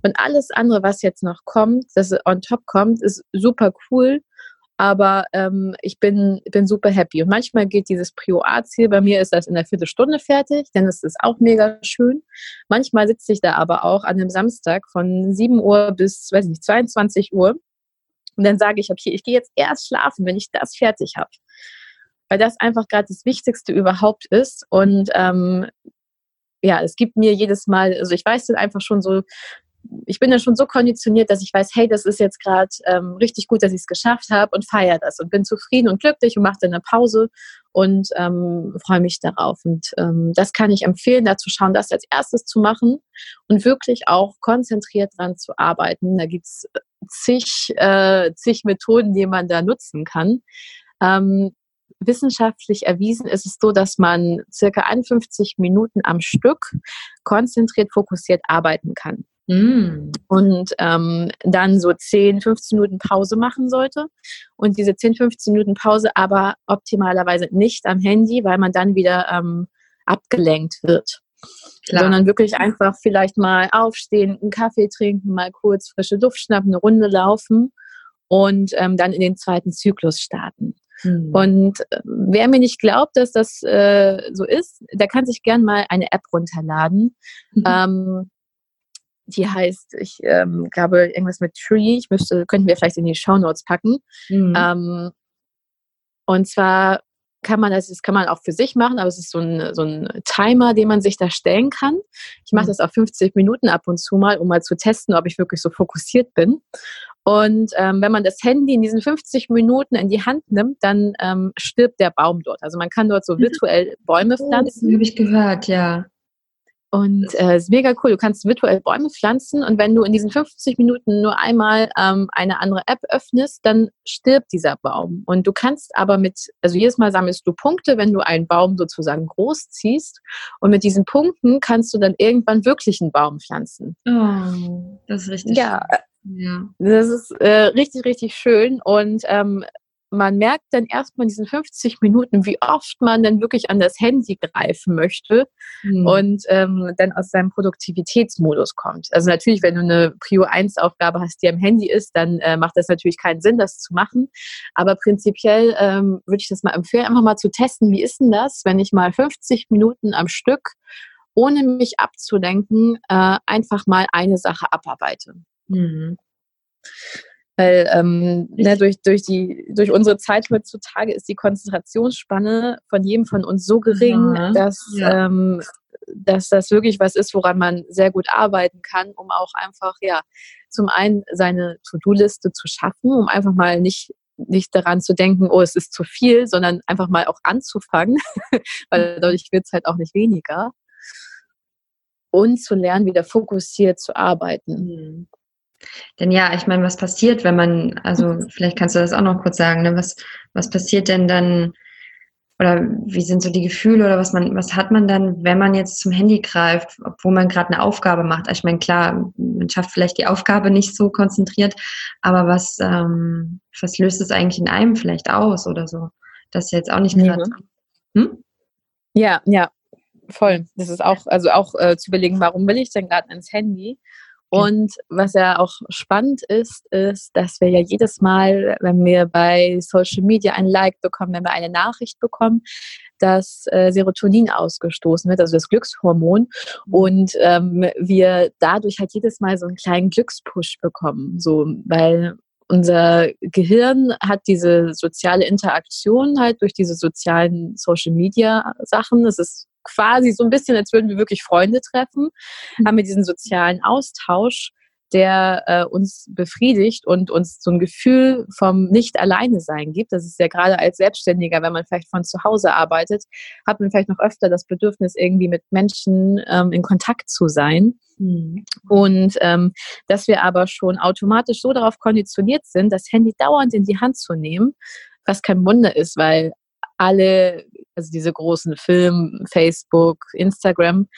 [0.05, 4.21] Und alles andere, was jetzt noch kommt, das on top kommt, ist super cool.
[4.77, 7.23] Aber ähm, ich bin, bin super happy.
[7.23, 11.05] Und manchmal geht dieses Prio A-Ziel, bei mir ist das in der Viertelstunde fertig, ist
[11.05, 12.23] es auch mega schön.
[12.69, 16.65] Manchmal sitze ich da aber auch an einem Samstag von 7 Uhr bis, weiß nicht,
[16.65, 17.55] 22 Uhr.
[18.35, 21.31] Und dann sage ich, okay, ich gehe jetzt erst schlafen, wenn ich das fertig habe
[22.33, 24.65] weil das einfach gerade das Wichtigste überhaupt ist.
[24.71, 25.67] Und ähm,
[26.63, 29.21] ja, es gibt mir jedes Mal, also ich weiß dann einfach schon so,
[30.07, 33.17] ich bin dann schon so konditioniert, dass ich weiß, hey, das ist jetzt gerade ähm,
[33.17, 36.39] richtig gut, dass ich es geschafft habe und feiere das und bin zufrieden und glücklich
[36.39, 37.29] und mache dann eine Pause
[37.73, 39.61] und ähm, freue mich darauf.
[39.67, 43.03] Und ähm, das kann ich empfehlen, dazu schauen, das als erstes zu machen
[43.47, 46.17] und wirklich auch konzentriert dran zu arbeiten.
[46.17, 46.65] Da gibt es
[47.11, 50.41] zig, äh, zig Methoden, die man da nutzen kann.
[51.03, 51.55] Ähm,
[52.01, 56.73] wissenschaftlich erwiesen ist es so, dass man circa 51 Minuten am Stück
[57.25, 59.25] konzentriert, fokussiert arbeiten kann.
[59.49, 60.13] Mm.
[60.29, 64.07] Und ähm, dann so 10, 15 Minuten Pause machen sollte.
[64.57, 69.27] Und diese 10, 15 Minuten Pause aber optimalerweise nicht am Handy, weil man dann wieder
[69.31, 69.67] ähm,
[70.07, 71.21] abgelenkt wird.
[71.89, 72.05] Klar.
[72.05, 76.77] Sondern wirklich einfach vielleicht mal aufstehen, einen Kaffee trinken, mal kurz frische Luft schnappen, eine
[76.77, 77.73] Runde laufen
[78.29, 80.77] und ähm, dann in den zweiten Zyklus starten.
[81.03, 81.35] Mhm.
[81.35, 85.63] Und äh, wer mir nicht glaubt, dass das äh, so ist, der kann sich gern
[85.63, 87.17] mal eine App runterladen.
[87.53, 87.65] Mhm.
[87.67, 88.31] Ähm,
[89.27, 91.97] die heißt, ich ähm, glaube, irgendwas mit Tree.
[91.97, 93.99] Ich müsste, könnten wir vielleicht in die Show Notes packen.
[94.29, 94.55] Mhm.
[94.57, 95.11] Ähm,
[96.27, 97.03] und zwar
[97.43, 99.75] kann man das, das kann man auch für sich machen, aber es ist so ein,
[99.75, 101.99] so ein Timer, den man sich da stellen kann.
[102.45, 102.69] Ich mache mhm.
[102.69, 105.61] das auf 50 Minuten ab und zu mal, um mal zu testen, ob ich wirklich
[105.61, 106.61] so fokussiert bin.
[107.25, 111.13] Und ähm, wenn man das Handy in diesen 50 Minuten in die Hand nimmt, dann
[111.21, 112.63] ähm, stirbt der Baum dort.
[112.63, 114.89] Also man kann dort so virtuell Bäume pflanzen.
[114.89, 116.07] Oh, habe ich gehört, ja.
[116.95, 118.11] Und äh, ist mega cool.
[118.11, 122.29] Du kannst virtuell Bäume pflanzen und wenn du in diesen 50 Minuten nur einmal ähm,
[122.33, 125.23] eine andere App öffnest, dann stirbt dieser Baum.
[125.25, 128.77] Und du kannst aber mit, also jedes Mal sammelst du Punkte, wenn du einen Baum
[128.77, 130.21] sozusagen groß ziehst.
[130.61, 133.97] Und mit diesen Punkten kannst du dann irgendwann wirklich einen Baum pflanzen.
[134.07, 135.57] Oh, das ist richtig.
[135.57, 135.87] Ja,
[136.25, 136.69] ja.
[136.79, 138.81] Das ist äh, richtig, richtig schön.
[138.85, 139.65] Und ähm,
[140.13, 143.99] man merkt dann erstmal in diesen 50 Minuten, wie oft man dann wirklich an das
[143.99, 145.47] Handy greifen möchte
[145.83, 146.07] mhm.
[146.07, 149.09] und ähm, dann aus seinem Produktivitätsmodus kommt.
[149.13, 152.57] Also natürlich, wenn du eine Prio 1 Aufgabe hast, die am Handy ist, dann äh,
[152.57, 154.29] macht das natürlich keinen Sinn, das zu machen.
[154.75, 158.31] Aber prinzipiell ähm, würde ich das mal empfehlen, einfach mal zu testen, wie ist denn
[158.31, 160.73] das, wenn ich mal 50 Minuten am Stück
[161.35, 165.35] ohne mich abzulenken, äh, einfach mal eine Sache abarbeite.
[165.69, 166.19] Mhm.
[167.57, 173.27] Weil ähm, ne, durch, durch, die, durch unsere Zeit heutzutage ist die Konzentrationsspanne von jedem
[173.27, 174.53] von uns so gering, ja.
[174.53, 175.27] dass, ja.
[175.27, 175.61] ähm,
[176.15, 180.23] dass das wirklich was ist, woran man sehr gut arbeiten kann, um auch einfach, ja,
[180.71, 184.13] zum einen seine To-Do-Liste zu schaffen, um einfach mal nicht
[184.49, 188.17] nicht daran zu denken, oh, es ist zu viel, sondern einfach mal auch anzufangen,
[188.91, 190.73] weil dadurch wird es halt auch nicht weniger.
[192.31, 195.29] Und zu lernen, wieder fokussiert zu arbeiten.
[195.83, 196.15] Mhm.
[196.21, 199.43] Denn ja, ich meine, was passiert, wenn man, also vielleicht kannst du das auch noch
[199.43, 199.97] kurz sagen, ne?
[199.97, 200.17] was,
[200.53, 201.73] was passiert denn dann,
[202.59, 205.75] oder wie sind so die Gefühle oder was man, was hat man dann, wenn man
[205.75, 208.49] jetzt zum Handy greift, obwohl man gerade eine Aufgabe macht?
[208.51, 211.75] Ich meine, klar, man schafft vielleicht die Aufgabe nicht so konzentriert,
[212.21, 216.11] aber was, ähm, was löst es eigentlich in einem vielleicht aus oder so?
[216.53, 217.45] Das ist jetzt auch nicht gerade.
[218.17, 218.45] Hm?
[219.15, 219.71] Ja, ja,
[220.29, 220.67] voll.
[220.77, 223.99] Das ist auch, also auch äh, zu überlegen, warum will ich denn gerade ins Handy?
[224.55, 229.79] Und was ja auch spannend ist, ist, dass wir ja jedes Mal, wenn wir bei
[229.81, 232.63] Social Media ein Like bekommen, wenn wir eine Nachricht bekommen,
[233.19, 236.49] dass äh, Serotonin ausgestoßen wird, also das Glückshormon,
[236.85, 236.95] mhm.
[236.95, 242.35] und ähm, wir dadurch halt jedes Mal so einen kleinen Glückspush bekommen, so weil
[242.69, 249.25] unser Gehirn hat diese soziale Interaktion halt durch diese sozialen Social Media Sachen.
[249.25, 252.29] Es ist quasi so ein bisschen, als würden wir wirklich Freunde treffen,
[252.79, 252.87] mhm.
[252.87, 254.73] haben wir diesen sozialen Austausch,
[255.13, 260.13] der äh, uns befriedigt und uns so ein Gefühl vom Nicht-Alleine-Sein gibt.
[260.13, 263.25] Das ist ja gerade als Selbstständiger, wenn man vielleicht von zu Hause arbeitet,
[263.67, 267.99] hat man vielleicht noch öfter das Bedürfnis, irgendwie mit Menschen ähm, in Kontakt zu sein.
[268.19, 268.65] Mhm.
[268.89, 269.73] Und ähm,
[270.07, 274.17] dass wir aber schon automatisch so darauf konditioniert sind, das Handy dauernd in die Hand
[274.17, 274.75] zu nehmen,
[275.27, 276.53] was kein Wunder ist, weil
[276.97, 277.65] alle,
[277.95, 281.09] also diese großen Filme, Facebook, Instagram,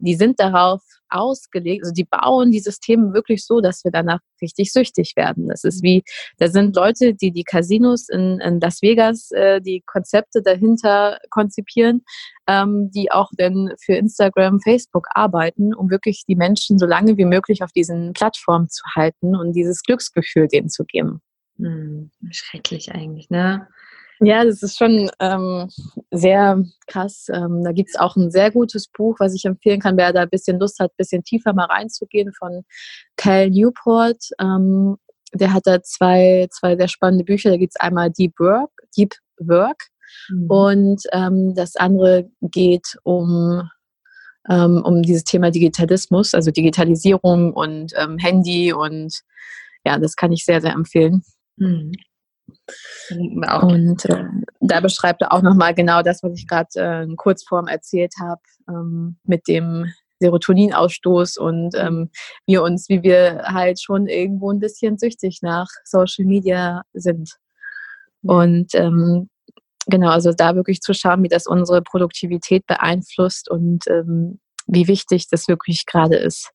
[0.00, 4.72] die sind darauf ausgelegt, also die bauen die Systeme wirklich so, dass wir danach richtig
[4.72, 5.48] süchtig werden.
[5.48, 6.02] Das ist wie,
[6.38, 12.02] da sind Leute, die die Casinos in, in Las Vegas, äh, die Konzepte dahinter konzipieren,
[12.46, 17.26] ähm, die auch dann für Instagram, Facebook arbeiten, um wirklich die Menschen so lange wie
[17.26, 21.20] möglich auf diesen Plattformen zu halten und dieses Glücksgefühl denen zu geben.
[21.58, 23.68] Hm, schrecklich eigentlich, ne?
[24.22, 25.70] Ja, das ist schon ähm,
[26.10, 27.28] sehr krass.
[27.32, 30.22] Ähm, da gibt es auch ein sehr gutes Buch, was ich empfehlen kann, wer da
[30.22, 32.62] ein bisschen Lust hat, ein bisschen tiefer mal reinzugehen, von
[33.16, 34.22] Cal Newport.
[34.38, 34.96] Ähm,
[35.32, 37.50] der hat da zwei, zwei sehr spannende Bücher.
[37.50, 39.88] Da gibt es einmal Deep Work, Deep Work
[40.28, 40.50] mhm.
[40.50, 43.70] und ähm, das andere geht um
[44.48, 49.20] ähm, um dieses Thema Digitalismus, also Digitalisierung und ähm, Handy und
[49.84, 51.22] ja, das kann ich sehr, sehr empfehlen.
[51.56, 51.92] Mhm.
[53.10, 54.24] Und äh,
[54.60, 58.40] da beschreibt er auch nochmal genau das, was ich gerade äh, in Kurzform erzählt habe,
[58.68, 59.86] ähm, mit dem
[60.20, 62.10] Serotoninausstoß und ähm,
[62.46, 67.36] wir uns, wie wir halt schon irgendwo ein bisschen süchtig nach Social Media sind.
[68.22, 69.30] Und ähm,
[69.86, 75.28] genau, also da wirklich zu schauen, wie das unsere Produktivität beeinflusst und ähm, wie wichtig
[75.28, 76.50] das wirklich gerade ist.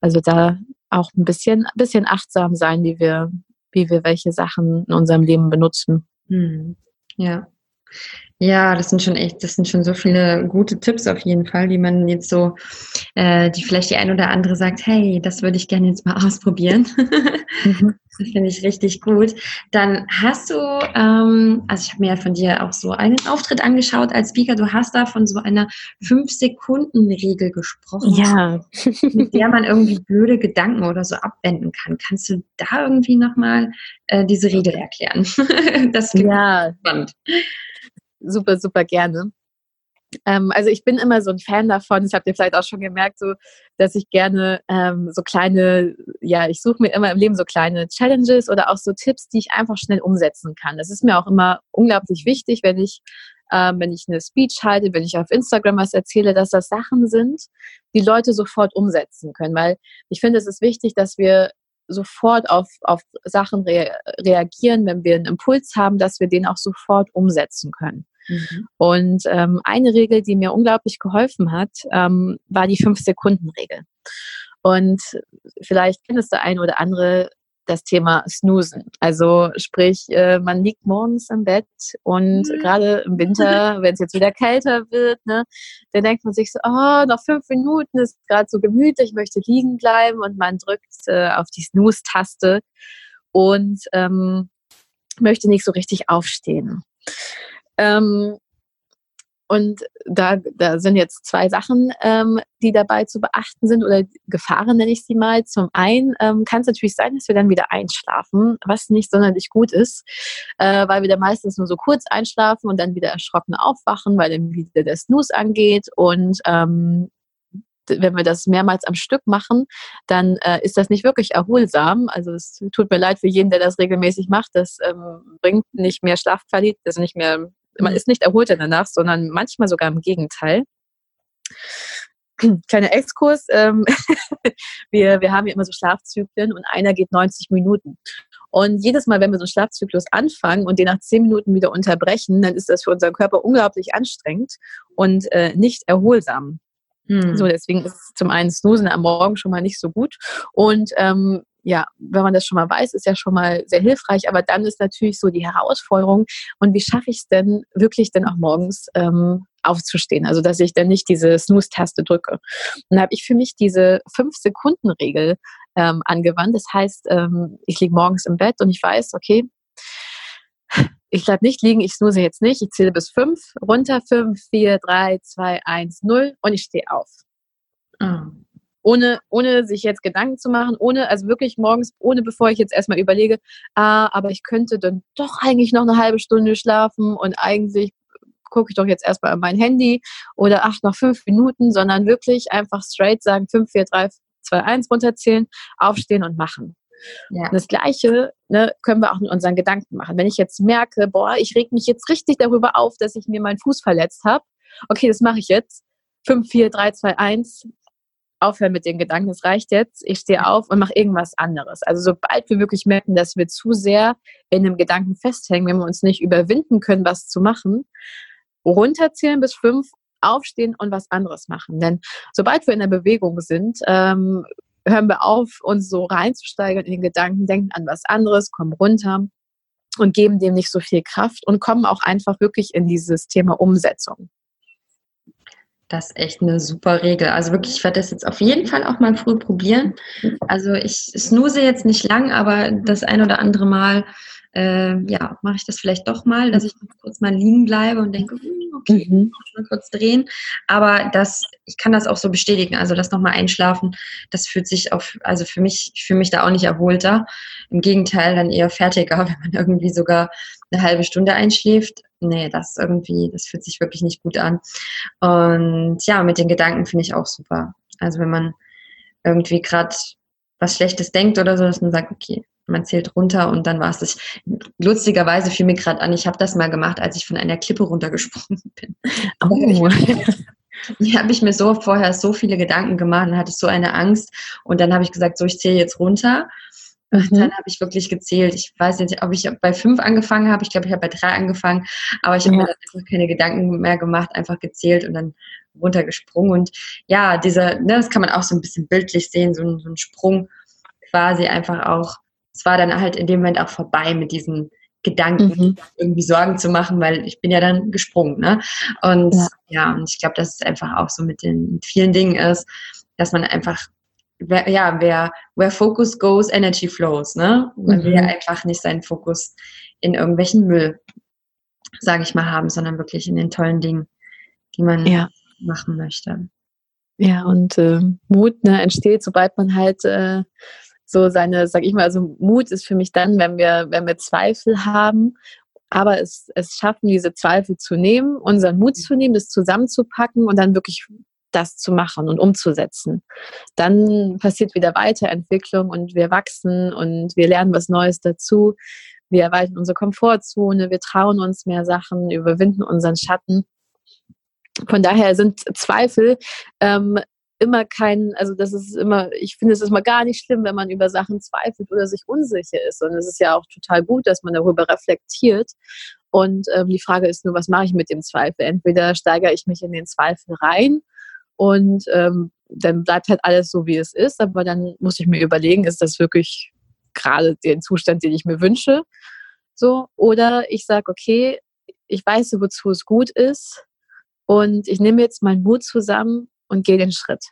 [0.00, 0.58] Also da
[0.90, 3.30] auch ein bisschen, ein bisschen achtsam sein, wie wir
[3.78, 6.06] wie wir welche Sachen in unserem Leben benutzen.
[6.28, 6.76] Hm.
[7.16, 7.46] Ja.
[8.40, 11.68] Ja, das sind schon echt, das sind schon so viele gute Tipps auf jeden Fall,
[11.68, 12.54] die man jetzt so,
[13.16, 16.14] äh, die vielleicht die ein oder andere sagt, hey, das würde ich gerne jetzt mal
[16.24, 16.86] ausprobieren.
[17.64, 17.94] Mhm.
[18.18, 19.34] Das finde ich richtig gut.
[19.70, 20.54] Dann hast du,
[20.94, 24.54] ähm, also ich habe mir ja von dir auch so einen Auftritt angeschaut als Speaker.
[24.54, 25.68] Du hast da von so einer
[26.02, 28.14] Fünf-Sekunden-Regel gesprochen.
[28.14, 28.60] Ja.
[29.02, 31.98] mit der man irgendwie blöde Gedanken oder so abwenden kann.
[31.98, 33.70] Kannst du da irgendwie nochmal
[34.08, 35.26] äh, diese Regel erklären?
[35.92, 36.74] das ja.
[36.80, 37.12] spannend
[38.20, 39.32] super, super gerne.
[40.24, 42.80] Ähm, also ich bin immer so ein Fan davon, das habt ihr vielleicht auch schon
[42.80, 43.34] gemerkt, so,
[43.76, 47.88] dass ich gerne ähm, so kleine, ja, ich suche mir immer im Leben so kleine
[47.88, 50.78] Challenges oder auch so Tipps, die ich einfach schnell umsetzen kann.
[50.78, 53.00] Das ist mir auch immer unglaublich wichtig, wenn ich,
[53.52, 57.06] ähm, wenn ich eine Speech halte, wenn ich auf Instagram was erzähle, dass das Sachen
[57.06, 57.42] sind,
[57.94, 59.54] die Leute sofort umsetzen können.
[59.54, 59.76] Weil
[60.08, 61.50] ich finde, es ist wichtig, dass wir
[61.88, 66.58] sofort auf, auf Sachen rea reagieren, wenn wir einen Impuls haben, dass wir den auch
[66.58, 68.06] sofort umsetzen können.
[68.28, 68.68] Mhm.
[68.76, 73.80] Und ähm, eine Regel, die mir unglaublich geholfen hat, ähm, war die Fünf-Sekunden-Regel.
[74.62, 75.02] Und
[75.62, 77.30] vielleicht kennt es der eine oder andere
[77.68, 78.84] das Thema Snoosen.
[78.98, 81.66] Also sprich, äh, man liegt morgens im Bett
[82.02, 82.60] und mhm.
[82.60, 85.44] gerade im Winter, wenn es jetzt wieder kälter wird, ne,
[85.92, 89.40] dann denkt man sich so, oh, noch fünf Minuten ist gerade so gemütlich, ich möchte
[89.44, 92.60] liegen bleiben und man drückt äh, auf die Snooze-Taste
[93.32, 94.48] und ähm,
[95.20, 96.82] möchte nicht so richtig aufstehen.
[97.78, 98.38] Ähm,
[99.50, 104.76] und da, da sind jetzt zwei Sachen, ähm, die dabei zu beachten sind oder Gefahren
[104.76, 105.44] nenne ich sie mal.
[105.44, 109.48] Zum einen ähm, kann es natürlich sein, dass wir dann wieder einschlafen, was nicht sonderlich
[109.48, 110.04] gut ist,
[110.58, 114.30] äh, weil wir dann meistens nur so kurz einschlafen und dann wieder erschrocken aufwachen, weil
[114.30, 117.10] dann wieder der Snooze angeht und ähm,
[117.88, 119.64] wenn wir das mehrmals am Stück machen,
[120.06, 122.08] dann äh, ist das nicht wirklich erholsam.
[122.10, 124.50] Also es tut mir leid für jeden, der das regelmäßig macht.
[124.52, 127.50] Das ähm, bringt nicht mehr Schlafqualität, ist nicht mehr
[127.80, 130.64] man ist nicht erholt danach, sondern manchmal sogar im Gegenteil.
[132.68, 133.46] Kleiner Exkurs.
[133.50, 133.84] Ähm,
[134.90, 137.98] wir, wir haben ja immer so Schlafzyklen und einer geht 90 Minuten.
[138.50, 141.70] Und jedes Mal, wenn wir so einen Schlafzyklus anfangen und den nach 10 Minuten wieder
[141.70, 144.54] unterbrechen, dann ist das für unseren Körper unglaublich anstrengend
[144.96, 146.60] und äh, nicht erholsam.
[147.08, 147.36] Hm.
[147.36, 150.16] So, deswegen ist zum einen Snoosen am Morgen schon mal nicht so gut.
[150.52, 154.26] Und ähm, ja, wenn man das schon mal weiß, ist ja schon mal sehr hilfreich.
[154.26, 156.24] Aber dann ist natürlich so die Herausforderung,
[156.60, 160.24] und wie schaffe ich es denn wirklich dann auch morgens ähm, aufzustehen?
[160.24, 162.32] Also, dass ich dann nicht diese Snooze-Taste drücke.
[162.32, 165.36] Und dann habe ich für mich diese Fünf-Sekunden-Regel
[165.76, 166.54] ähm, angewandt.
[166.54, 169.44] Das heißt, ähm, ich liege morgens im Bett und ich weiß, okay,
[171.10, 174.78] ich bleibe nicht liegen, ich snooze jetzt nicht, ich zähle bis fünf, runter fünf, vier,
[174.78, 177.10] drei, zwei, eins, null und ich stehe auf.
[178.00, 178.37] Mhm
[178.88, 182.72] ohne, ohne sich jetzt Gedanken zu machen, ohne, also wirklich morgens, ohne bevor ich jetzt
[182.72, 183.38] erstmal überlege,
[183.74, 187.92] ah, aber ich könnte dann doch eigentlich noch eine halbe Stunde schlafen und eigentlich
[188.44, 190.00] gucke ich doch jetzt erstmal an mein Handy
[190.36, 194.08] oder ach, noch fünf Minuten, sondern wirklich einfach straight sagen, fünf, vier, drei,
[194.40, 196.74] zwei, eins runterzählen, aufstehen und machen.
[197.30, 197.50] Ja.
[197.52, 200.16] das Gleiche ne, können wir auch mit unseren Gedanken machen.
[200.16, 203.42] Wenn ich jetzt merke, boah, ich reg mich jetzt richtig darüber auf, dass ich mir
[203.42, 204.44] meinen Fuß verletzt habe,
[204.88, 205.84] okay, das mache ich jetzt.
[206.26, 207.68] 5, 4, 3, 2, 1,
[208.40, 211.82] aufhören mit den Gedanken, es reicht jetzt, ich stehe auf und mache irgendwas anderes.
[211.82, 214.16] Also sobald wir wirklich merken, dass wir zu sehr
[214.50, 217.86] in einem Gedanken festhängen, wenn wir uns nicht überwinden können, was zu machen,
[218.64, 219.88] runterzählen bis fünf,
[220.20, 221.80] aufstehen und was anderes machen.
[221.80, 222.00] Denn
[222.32, 224.44] sobald wir in der Bewegung sind, ähm,
[224.86, 229.26] hören wir auf, uns so reinzusteigern in den Gedanken, denken an was anderes, kommen runter
[229.98, 233.60] und geben dem nicht so viel Kraft und kommen auch einfach wirklich in dieses Thema
[233.60, 234.30] Umsetzung.
[235.88, 237.28] Das ist echt eine super Regel.
[237.28, 239.94] Also wirklich, ich werde das jetzt auf jeden Fall auch mal früh probieren.
[240.46, 244.04] Also ich snooze jetzt nicht lang, aber das ein oder andere Mal,
[244.54, 248.12] äh, ja, mache ich das vielleicht doch mal, dass ich kurz mal liegen bleibe und
[248.14, 249.32] denke, hm, okay, mhm.
[249.56, 250.28] mal kurz drehen.
[250.66, 252.76] Aber das, ich kann das auch so bestätigen.
[252.76, 253.96] Also das nochmal einschlafen,
[254.30, 257.26] das fühlt sich auf, also für mich, ich fühle mich da auch nicht erholter.
[257.70, 260.30] Im Gegenteil, dann eher fertiger, wenn man irgendwie sogar
[260.70, 262.02] eine halbe Stunde einschläft.
[262.20, 264.60] Nee, das irgendwie, das fühlt sich wirklich nicht gut an.
[265.20, 267.74] Und ja, mit den Gedanken finde ich auch super.
[268.00, 268.54] Also wenn man
[269.24, 269.94] irgendwie gerade
[270.58, 273.90] was Schlechtes denkt oder so, dass man sagt, okay, man zählt runter und dann war
[273.90, 274.18] es das.
[274.78, 277.84] Lustigerweise fiel mir gerade an, ich habe das mal gemacht, als ich von einer Klippe
[277.84, 278.96] runtergesprungen bin.
[279.42, 279.88] Oh.
[280.98, 284.32] Hier habe ich mir so vorher so viele Gedanken gemacht und hatte so eine Angst.
[284.64, 286.48] Und dann habe ich gesagt, so, ich zähle jetzt runter.
[287.10, 287.36] Und mhm.
[287.36, 288.54] dann habe ich wirklich gezählt.
[288.54, 290.62] Ich weiß nicht, ob ich bei fünf angefangen habe.
[290.62, 291.86] Ich glaube, ich habe bei drei angefangen.
[292.22, 292.62] Aber ich habe ja.
[292.62, 295.34] mir dann einfach keine Gedanken mehr gemacht, einfach gezählt und dann
[295.80, 296.52] runtergesprungen.
[296.52, 296.70] Und
[297.06, 299.88] ja, dieser, ne, das kann man auch so ein bisschen bildlich sehen, so ein, so
[299.88, 300.48] ein Sprung
[301.10, 302.16] quasi einfach auch.
[302.52, 304.70] Es war dann halt in dem Moment auch vorbei mit diesen
[305.02, 305.76] Gedanken, mhm.
[305.96, 308.38] irgendwie Sorgen zu machen, weil ich bin ja dann gesprungen.
[308.40, 308.60] Ne?
[309.00, 312.12] Und ja, ja und ich glaube, dass es einfach auch so mit den mit vielen
[312.12, 312.66] Dingen ist,
[313.16, 313.88] dass man einfach
[314.38, 317.72] wer, ja, wer, where focus goes, energy flows, ne?
[317.76, 318.04] Man mhm.
[318.04, 319.54] will ja einfach nicht seinen Fokus
[320.00, 321.00] in irgendwelchen Müll,
[322.00, 324.08] sage ich mal, haben, sondern wirklich in den tollen Dingen,
[324.76, 325.28] die man ja.
[325.60, 326.48] machen möchte.
[327.18, 330.44] Ja, und äh, Mut ne, entsteht, sobald man halt äh,
[331.04, 334.18] so seine, sag ich mal, also Mut ist für mich dann, wenn wir, wenn wir
[334.18, 335.34] Zweifel haben,
[335.90, 340.56] aber es, es schaffen, diese Zweifel zu nehmen, unseren Mut zu nehmen, das zusammenzupacken und
[340.56, 341.08] dann wirklich
[341.50, 343.22] das zu machen und umzusetzen.
[343.76, 348.74] Dann passiert wieder Weiterentwicklung und wir wachsen und wir lernen was Neues dazu.
[349.30, 353.66] Wir erweitern unsere Komfortzone, wir trauen uns mehr Sachen, überwinden unseren Schatten.
[354.88, 356.38] Von daher sind Zweifel
[356.80, 357.18] ähm,
[357.58, 360.76] immer kein, also das ist immer, ich finde es ist immer gar nicht schlimm, wenn
[360.76, 363.02] man über Sachen zweifelt oder sich unsicher ist.
[363.02, 365.72] Und es ist ja auch total gut, dass man darüber reflektiert.
[366.30, 368.62] Und ähm, die Frage ist nur, was mache ich mit dem Zweifel?
[368.62, 371.00] Entweder steigere ich mich in den Zweifel rein
[371.58, 374.40] und ähm, dann bleibt halt alles so, wie es ist.
[374.40, 376.72] Aber dann muss ich mir überlegen, ist das wirklich
[377.14, 379.02] gerade der Zustand, den ich mir wünsche?
[379.74, 381.58] So, oder ich sage, okay,
[382.06, 383.84] ich weiß, wozu es gut ist
[384.46, 387.44] und ich nehme jetzt meinen Mut zusammen und gehe den Schritt.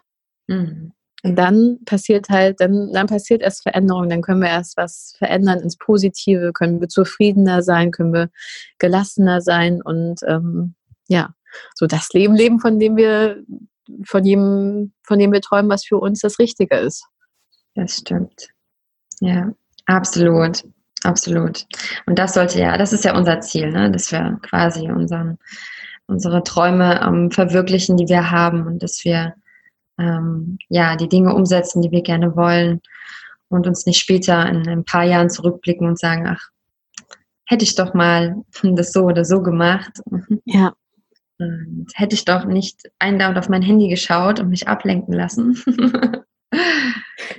[0.46, 0.92] Mhm.
[1.24, 5.60] Und dann passiert halt, dann, dann passiert erst Veränderung, dann können wir erst was verändern
[5.60, 8.30] ins Positive, können wir zufriedener sein, können wir
[8.78, 10.76] gelassener sein und ähm,
[11.08, 11.34] ja,
[11.74, 13.42] so das Leben leben, von dem wir,
[14.04, 17.06] von dem, von dem wir träumen, was für uns das Richtige ist.
[17.74, 18.48] Das stimmt.
[19.20, 19.52] Ja,
[19.86, 20.64] absolut.
[21.04, 21.66] Absolut.
[22.06, 23.90] Und das sollte ja, das ist ja unser Ziel, ne?
[23.90, 25.38] dass wir quasi unseren,
[26.06, 29.34] unsere Träume ähm, verwirklichen, die wir haben und dass wir
[29.98, 32.80] ähm, ja die Dinge umsetzen, die wir gerne wollen
[33.48, 36.48] und uns nicht später in ein paar Jahren zurückblicken und sagen, ach,
[37.44, 40.00] hätte ich doch mal das so oder so gemacht.
[40.44, 40.72] Ja.
[41.38, 45.62] Und hätte ich doch nicht eindauernd auf mein Handy geschaut und mich ablenken lassen.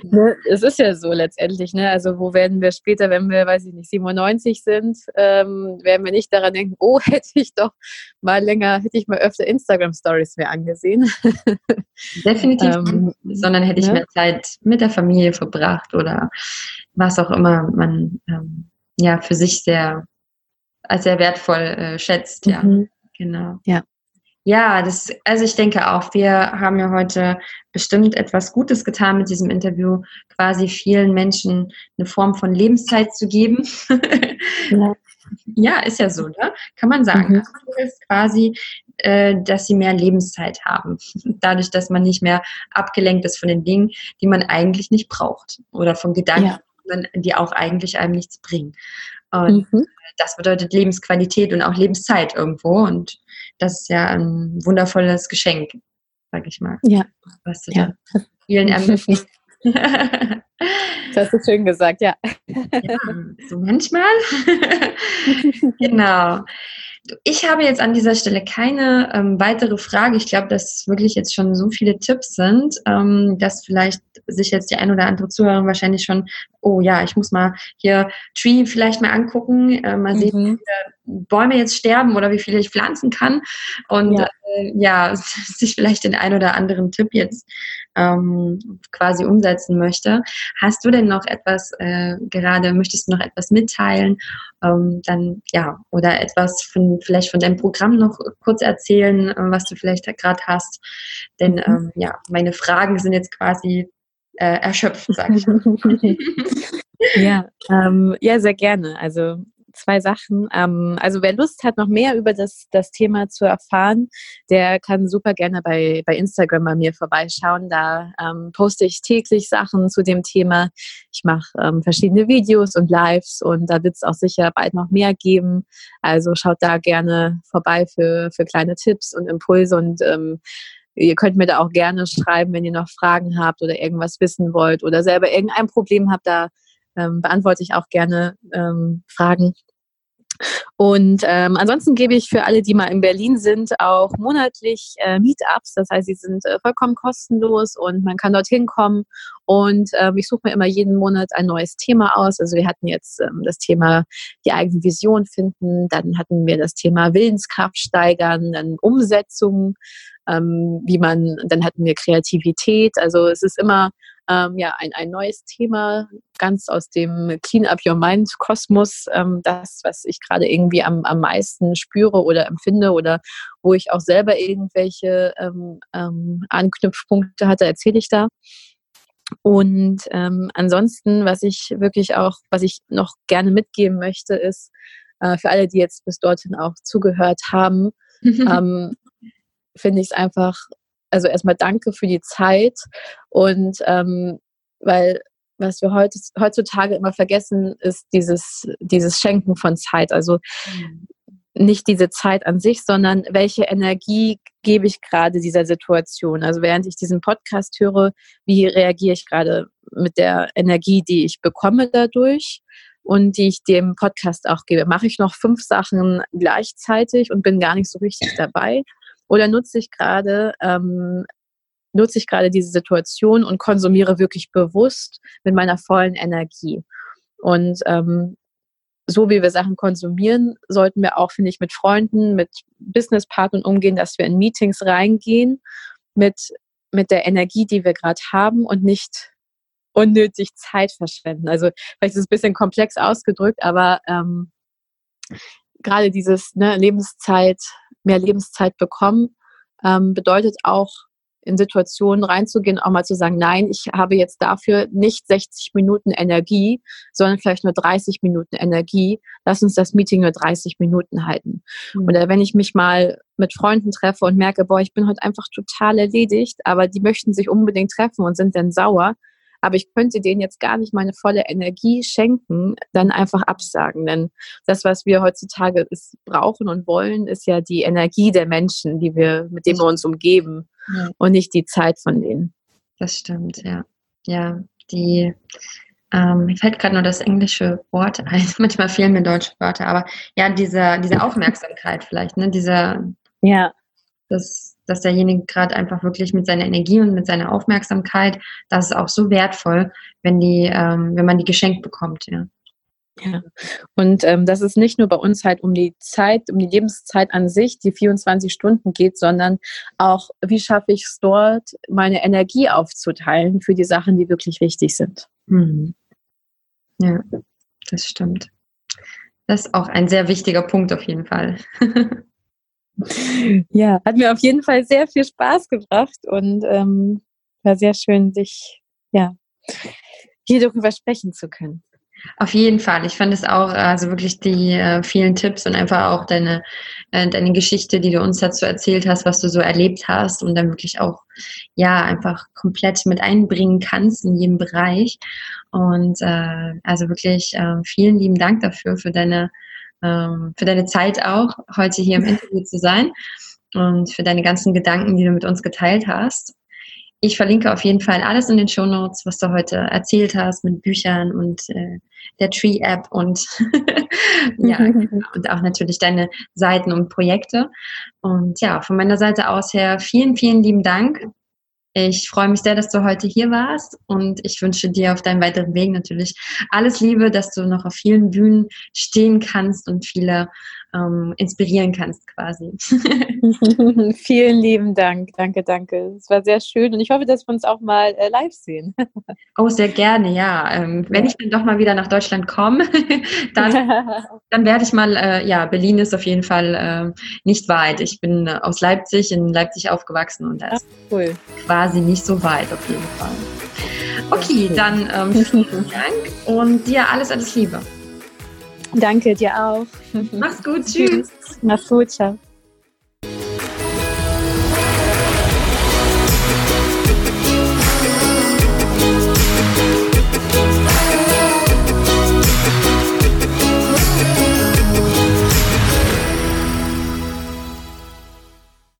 [0.02, 1.90] Ne, es ist ja so letztendlich, ne?
[1.90, 6.12] Also wo werden wir später, wenn wir, weiß ich nicht, 97 sind, ähm, werden wir
[6.12, 7.72] nicht daran denken, oh, hätte ich doch
[8.20, 11.10] mal länger, hätte ich mal öfter Instagram-Stories mehr angesehen.
[12.24, 13.94] Definitiv, ähm, sondern hätte ich ne?
[13.94, 16.30] mehr Zeit mit der Familie verbracht oder
[16.94, 20.04] was auch immer man ähm, ja für sich sehr
[20.82, 22.62] als sehr wertvoll äh, schätzt, ja.
[22.62, 22.88] Mhm.
[23.18, 23.58] Genau.
[23.64, 23.82] Ja.
[24.44, 27.38] Ja, das, also ich denke auch, wir haben ja heute
[27.72, 30.00] bestimmt etwas Gutes getan mit diesem Interview,
[30.34, 33.58] quasi vielen Menschen eine Form von Lebenszeit zu geben.
[34.70, 34.94] Ja,
[35.54, 36.54] ja ist ja so, ne?
[36.76, 37.34] Kann man sagen.
[37.34, 37.42] Mhm.
[37.76, 38.58] Das ist quasi,
[38.98, 40.96] äh, dass sie mehr Lebenszeit haben.
[41.40, 43.90] Dadurch, dass man nicht mehr abgelenkt ist von den Dingen,
[44.22, 45.60] die man eigentlich nicht braucht.
[45.72, 47.02] Oder von Gedanken, ja.
[47.14, 48.72] die auch eigentlich einem nichts bringen.
[49.30, 49.86] Und mhm.
[50.16, 52.80] Das bedeutet Lebensqualität und auch Lebenszeit irgendwo.
[52.80, 53.18] Und
[53.58, 55.70] das ist ja ein wundervolles Geschenk,
[56.32, 56.78] sag ich mal.
[56.82, 57.04] Ja.
[57.44, 57.92] Was du ja.
[58.46, 59.26] vielen ermöglicht.
[61.14, 62.14] Das hast du schön gesagt, ja.
[62.46, 62.98] ja
[63.48, 64.10] so manchmal.
[65.78, 66.44] genau.
[67.24, 70.16] Ich habe jetzt an dieser Stelle keine ähm, weitere Frage.
[70.16, 74.70] Ich glaube, dass wirklich jetzt schon so viele Tipps sind, ähm, dass vielleicht sich jetzt
[74.70, 76.28] die ein oder andere Zuhörerin wahrscheinlich schon,
[76.60, 80.18] oh ja, ich muss mal hier Tree vielleicht mal angucken, äh, mal mhm.
[80.18, 83.42] sehen, wie viele Bäume jetzt sterben oder wie viele ich pflanzen kann.
[83.88, 87.48] Und ja, äh, ja sich vielleicht den ein oder anderen Tipp jetzt
[87.98, 90.22] ähm, quasi umsetzen möchte.
[90.60, 94.16] Hast du denn noch etwas äh, gerade, möchtest du noch etwas mitteilen?
[94.62, 99.64] Ähm, dann ja, oder etwas von vielleicht von deinem Programm noch kurz erzählen, äh, was
[99.64, 100.80] du vielleicht gerade hast.
[101.40, 101.62] Denn mhm.
[101.66, 103.90] ähm, ja, meine Fragen sind jetzt quasi
[104.36, 105.46] äh, erschöpft, sage ich.
[107.16, 108.98] ja, ähm, ja, sehr gerne.
[108.98, 109.38] Also
[109.78, 110.48] zwei Sachen.
[110.52, 114.08] Ähm, also wer Lust hat, noch mehr über das, das Thema zu erfahren,
[114.50, 117.68] der kann super gerne bei, bei Instagram bei mir vorbeischauen.
[117.68, 120.68] Da ähm, poste ich täglich Sachen zu dem Thema.
[121.12, 124.90] Ich mache ähm, verschiedene Videos und Lives und da wird es auch sicher bald noch
[124.90, 125.66] mehr geben.
[126.02, 130.40] Also schaut da gerne vorbei für, für kleine Tipps und Impulse und ähm,
[131.00, 134.52] Ihr könnt mir da auch gerne schreiben, wenn ihr noch Fragen habt oder irgendwas wissen
[134.52, 136.26] wollt oder selber irgendein Problem habt.
[136.26, 136.48] Da
[136.98, 139.54] ähm, beantworte ich auch gerne ähm, Fragen.
[140.76, 145.18] Und ähm, ansonsten gebe ich für alle, die mal in Berlin sind, auch monatlich äh,
[145.18, 145.74] Meetups.
[145.74, 149.04] Das heißt, sie sind äh, vollkommen kostenlos und man kann dorthin kommen.
[149.46, 152.38] Und ähm, ich suche mir immer jeden Monat ein neues Thema aus.
[152.38, 154.04] Also wir hatten jetzt ähm, das Thema
[154.46, 159.74] die eigene Vision finden, dann hatten wir das Thema Willenskraft steigern, dann Umsetzung,
[160.28, 162.92] ähm, wie man, dann hatten wir Kreativität.
[162.98, 163.90] Also es ist immer
[164.28, 166.08] ähm, ja, ein, ein neues Thema,
[166.38, 171.04] ganz aus dem Clean Up Your Mind Kosmos, ähm, das, was ich gerade irgendwie am,
[171.04, 173.20] am meisten spüre oder empfinde oder
[173.62, 178.28] wo ich auch selber irgendwelche ähm, ähm, Anknüpfpunkte hatte, erzähle ich da.
[179.42, 184.70] Und ähm, ansonsten, was ich wirklich auch, was ich noch gerne mitgeben möchte, ist,
[185.20, 187.90] äh, für alle, die jetzt bis dorthin auch zugehört haben,
[188.22, 188.94] ähm,
[189.76, 190.56] finde ich es einfach
[191.10, 192.78] also erstmal danke für die Zeit
[193.30, 194.38] und ähm,
[194.80, 195.20] weil
[195.58, 200.12] was wir heutzutage immer vergessen, ist dieses, dieses Schenken von Zeit.
[200.12, 200.38] Also
[200.72, 201.08] mhm.
[201.54, 206.42] nicht diese Zeit an sich, sondern welche Energie gebe ich gerade dieser Situation.
[206.42, 208.12] Also während ich diesen Podcast höre,
[208.46, 212.60] wie reagiere ich gerade mit der Energie, die ich bekomme dadurch
[213.02, 214.86] und die ich dem Podcast auch gebe.
[214.86, 218.82] Mache ich noch fünf Sachen gleichzeitig und bin gar nicht so richtig dabei?
[219.28, 221.24] Oder nutze ich gerade ähm,
[221.92, 226.82] nutze ich gerade diese Situation und konsumiere wirklich bewusst mit meiner vollen Energie.
[227.38, 228.36] Und ähm,
[229.06, 233.96] so wie wir Sachen konsumieren, sollten wir auch, finde ich, mit Freunden, mit Businesspartnern umgehen,
[233.96, 235.62] dass wir in Meetings reingehen
[236.14, 236.50] mit,
[236.92, 239.32] mit der Energie, die wir gerade haben und nicht
[239.92, 241.48] unnötig Zeit verschwenden.
[241.48, 244.52] Also vielleicht ist es ein bisschen komplex ausgedrückt, aber ähm,
[245.82, 247.60] gerade dieses ne, Lebenszeit,
[248.04, 249.36] mehr Lebenszeit bekommen,
[249.84, 250.92] ähm, bedeutet auch
[251.48, 256.10] in Situationen reinzugehen, auch mal zu sagen, nein, ich habe jetzt dafür nicht 60 Minuten
[256.10, 259.20] Energie, sondern vielleicht nur 30 Minuten Energie.
[259.46, 261.62] Lass uns das Meeting nur 30 Minuten halten.
[261.94, 262.04] Mhm.
[262.04, 265.46] Oder wenn ich mich mal mit Freunden treffe und merke, boah, ich bin heute einfach
[265.52, 269.14] total erledigt, aber die möchten sich unbedingt treffen und sind dann sauer,
[269.60, 274.06] aber ich könnte denen jetzt gar nicht meine volle Energie schenken, dann einfach absagen.
[274.06, 274.30] Denn
[274.66, 279.14] das, was wir heutzutage ist, brauchen und wollen, ist ja die Energie der Menschen, die
[279.14, 281.10] wir, mit denen wir uns umgeben ja.
[281.18, 282.54] und nicht die Zeit von denen.
[282.98, 283.84] Das stimmt, ja.
[284.26, 285.34] Ja, die,
[286.12, 288.46] ähm, mir fällt gerade nur das englische Wort ein.
[288.58, 290.06] Manchmal fehlen mir deutsche Wörter, aber
[290.36, 292.50] ja, diese, diese Aufmerksamkeit vielleicht, ne?
[292.50, 293.72] Diese, ja.
[294.28, 298.96] Das, dass derjenige gerade einfach wirklich mit seiner Energie und mit seiner Aufmerksamkeit, das ist
[298.96, 302.46] auch so wertvoll, wenn die, ähm, wenn man die geschenkt bekommt, ja.
[303.24, 303.42] Ja,
[303.96, 307.32] und ähm, dass es nicht nur bei uns halt um die Zeit, um die Lebenszeit
[307.32, 309.58] an sich, die 24 Stunden geht, sondern
[309.96, 314.96] auch, wie schaffe ich es dort, meine Energie aufzuteilen für die Sachen, die wirklich wichtig
[314.96, 315.26] sind.
[315.46, 315.94] Mhm.
[317.00, 317.20] Ja,
[317.90, 318.50] das stimmt.
[319.46, 321.58] Das ist auch ein sehr wichtiger Punkt auf jeden Fall.
[323.70, 327.22] ja, hat mir auf jeden Fall sehr viel Spaß gebracht und ähm,
[327.62, 328.80] war sehr schön, sich
[329.12, 329.34] ja
[330.46, 331.82] hier darüber sprechen zu können.
[332.38, 333.06] Auf jeden Fall.
[333.06, 336.62] Ich fand es auch, also wirklich die äh, vielen Tipps und einfach auch deine,
[337.12, 340.56] äh, deine Geschichte, die du uns dazu erzählt hast, was du so erlebt hast und
[340.56, 341.22] dann wirklich auch,
[341.76, 345.18] ja, einfach komplett mit einbringen kannst in jedem Bereich.
[345.70, 349.50] Und äh, also wirklich äh, vielen lieben Dank dafür, für deine
[350.02, 353.12] ähm, für deine Zeit auch, heute hier im Interview zu sein
[353.74, 356.54] und für deine ganzen Gedanken, die du mit uns geteilt hast.
[357.20, 360.62] Ich verlinke auf jeden Fall alles in den Show Notes, was du heute erzählt hast
[360.62, 361.98] mit Büchern und äh,
[362.38, 363.44] der Tree App und
[364.58, 364.78] ja
[365.34, 367.70] und auch natürlich deine Seiten und Projekte.
[368.20, 371.26] Und ja, von meiner Seite aus her vielen, vielen lieben Dank
[372.06, 375.42] ich freue mich sehr, dass du heute hier warst und ich wünsche dir auf deinem
[375.42, 376.34] weiteren Weg natürlich
[376.70, 380.48] alles Liebe, dass du noch auf vielen Bühnen stehen kannst und viele
[380.94, 382.72] ähm, inspirieren kannst quasi.
[384.16, 385.30] Vielen lieben Dank.
[385.36, 386.14] Danke, danke.
[386.16, 388.94] Es war sehr schön und ich hoffe, dass wir uns auch mal äh, live sehen.
[389.58, 390.70] oh, sehr gerne, ja.
[390.72, 392.84] Ähm, wenn ich dann doch mal wieder nach Deutschland komme,
[393.54, 394.00] dann,
[394.50, 398.00] dann werde ich mal, äh, ja, Berlin ist auf jeden Fall äh, nicht weit.
[398.00, 401.34] Ich bin aus Leipzig, in Leipzig aufgewachsen und das Ach, cool.
[401.66, 403.30] quasi nicht so weit auf jeden Fall.
[404.30, 407.80] Okay, dann ähm, vielen Dank und dir alles, alles Liebe.
[408.94, 409.86] Danke dir auch.
[410.32, 410.86] Mach's gut.
[410.86, 411.30] Tschüss.
[411.62, 412.10] Mach's gut.
[412.10, 412.38] Ciao.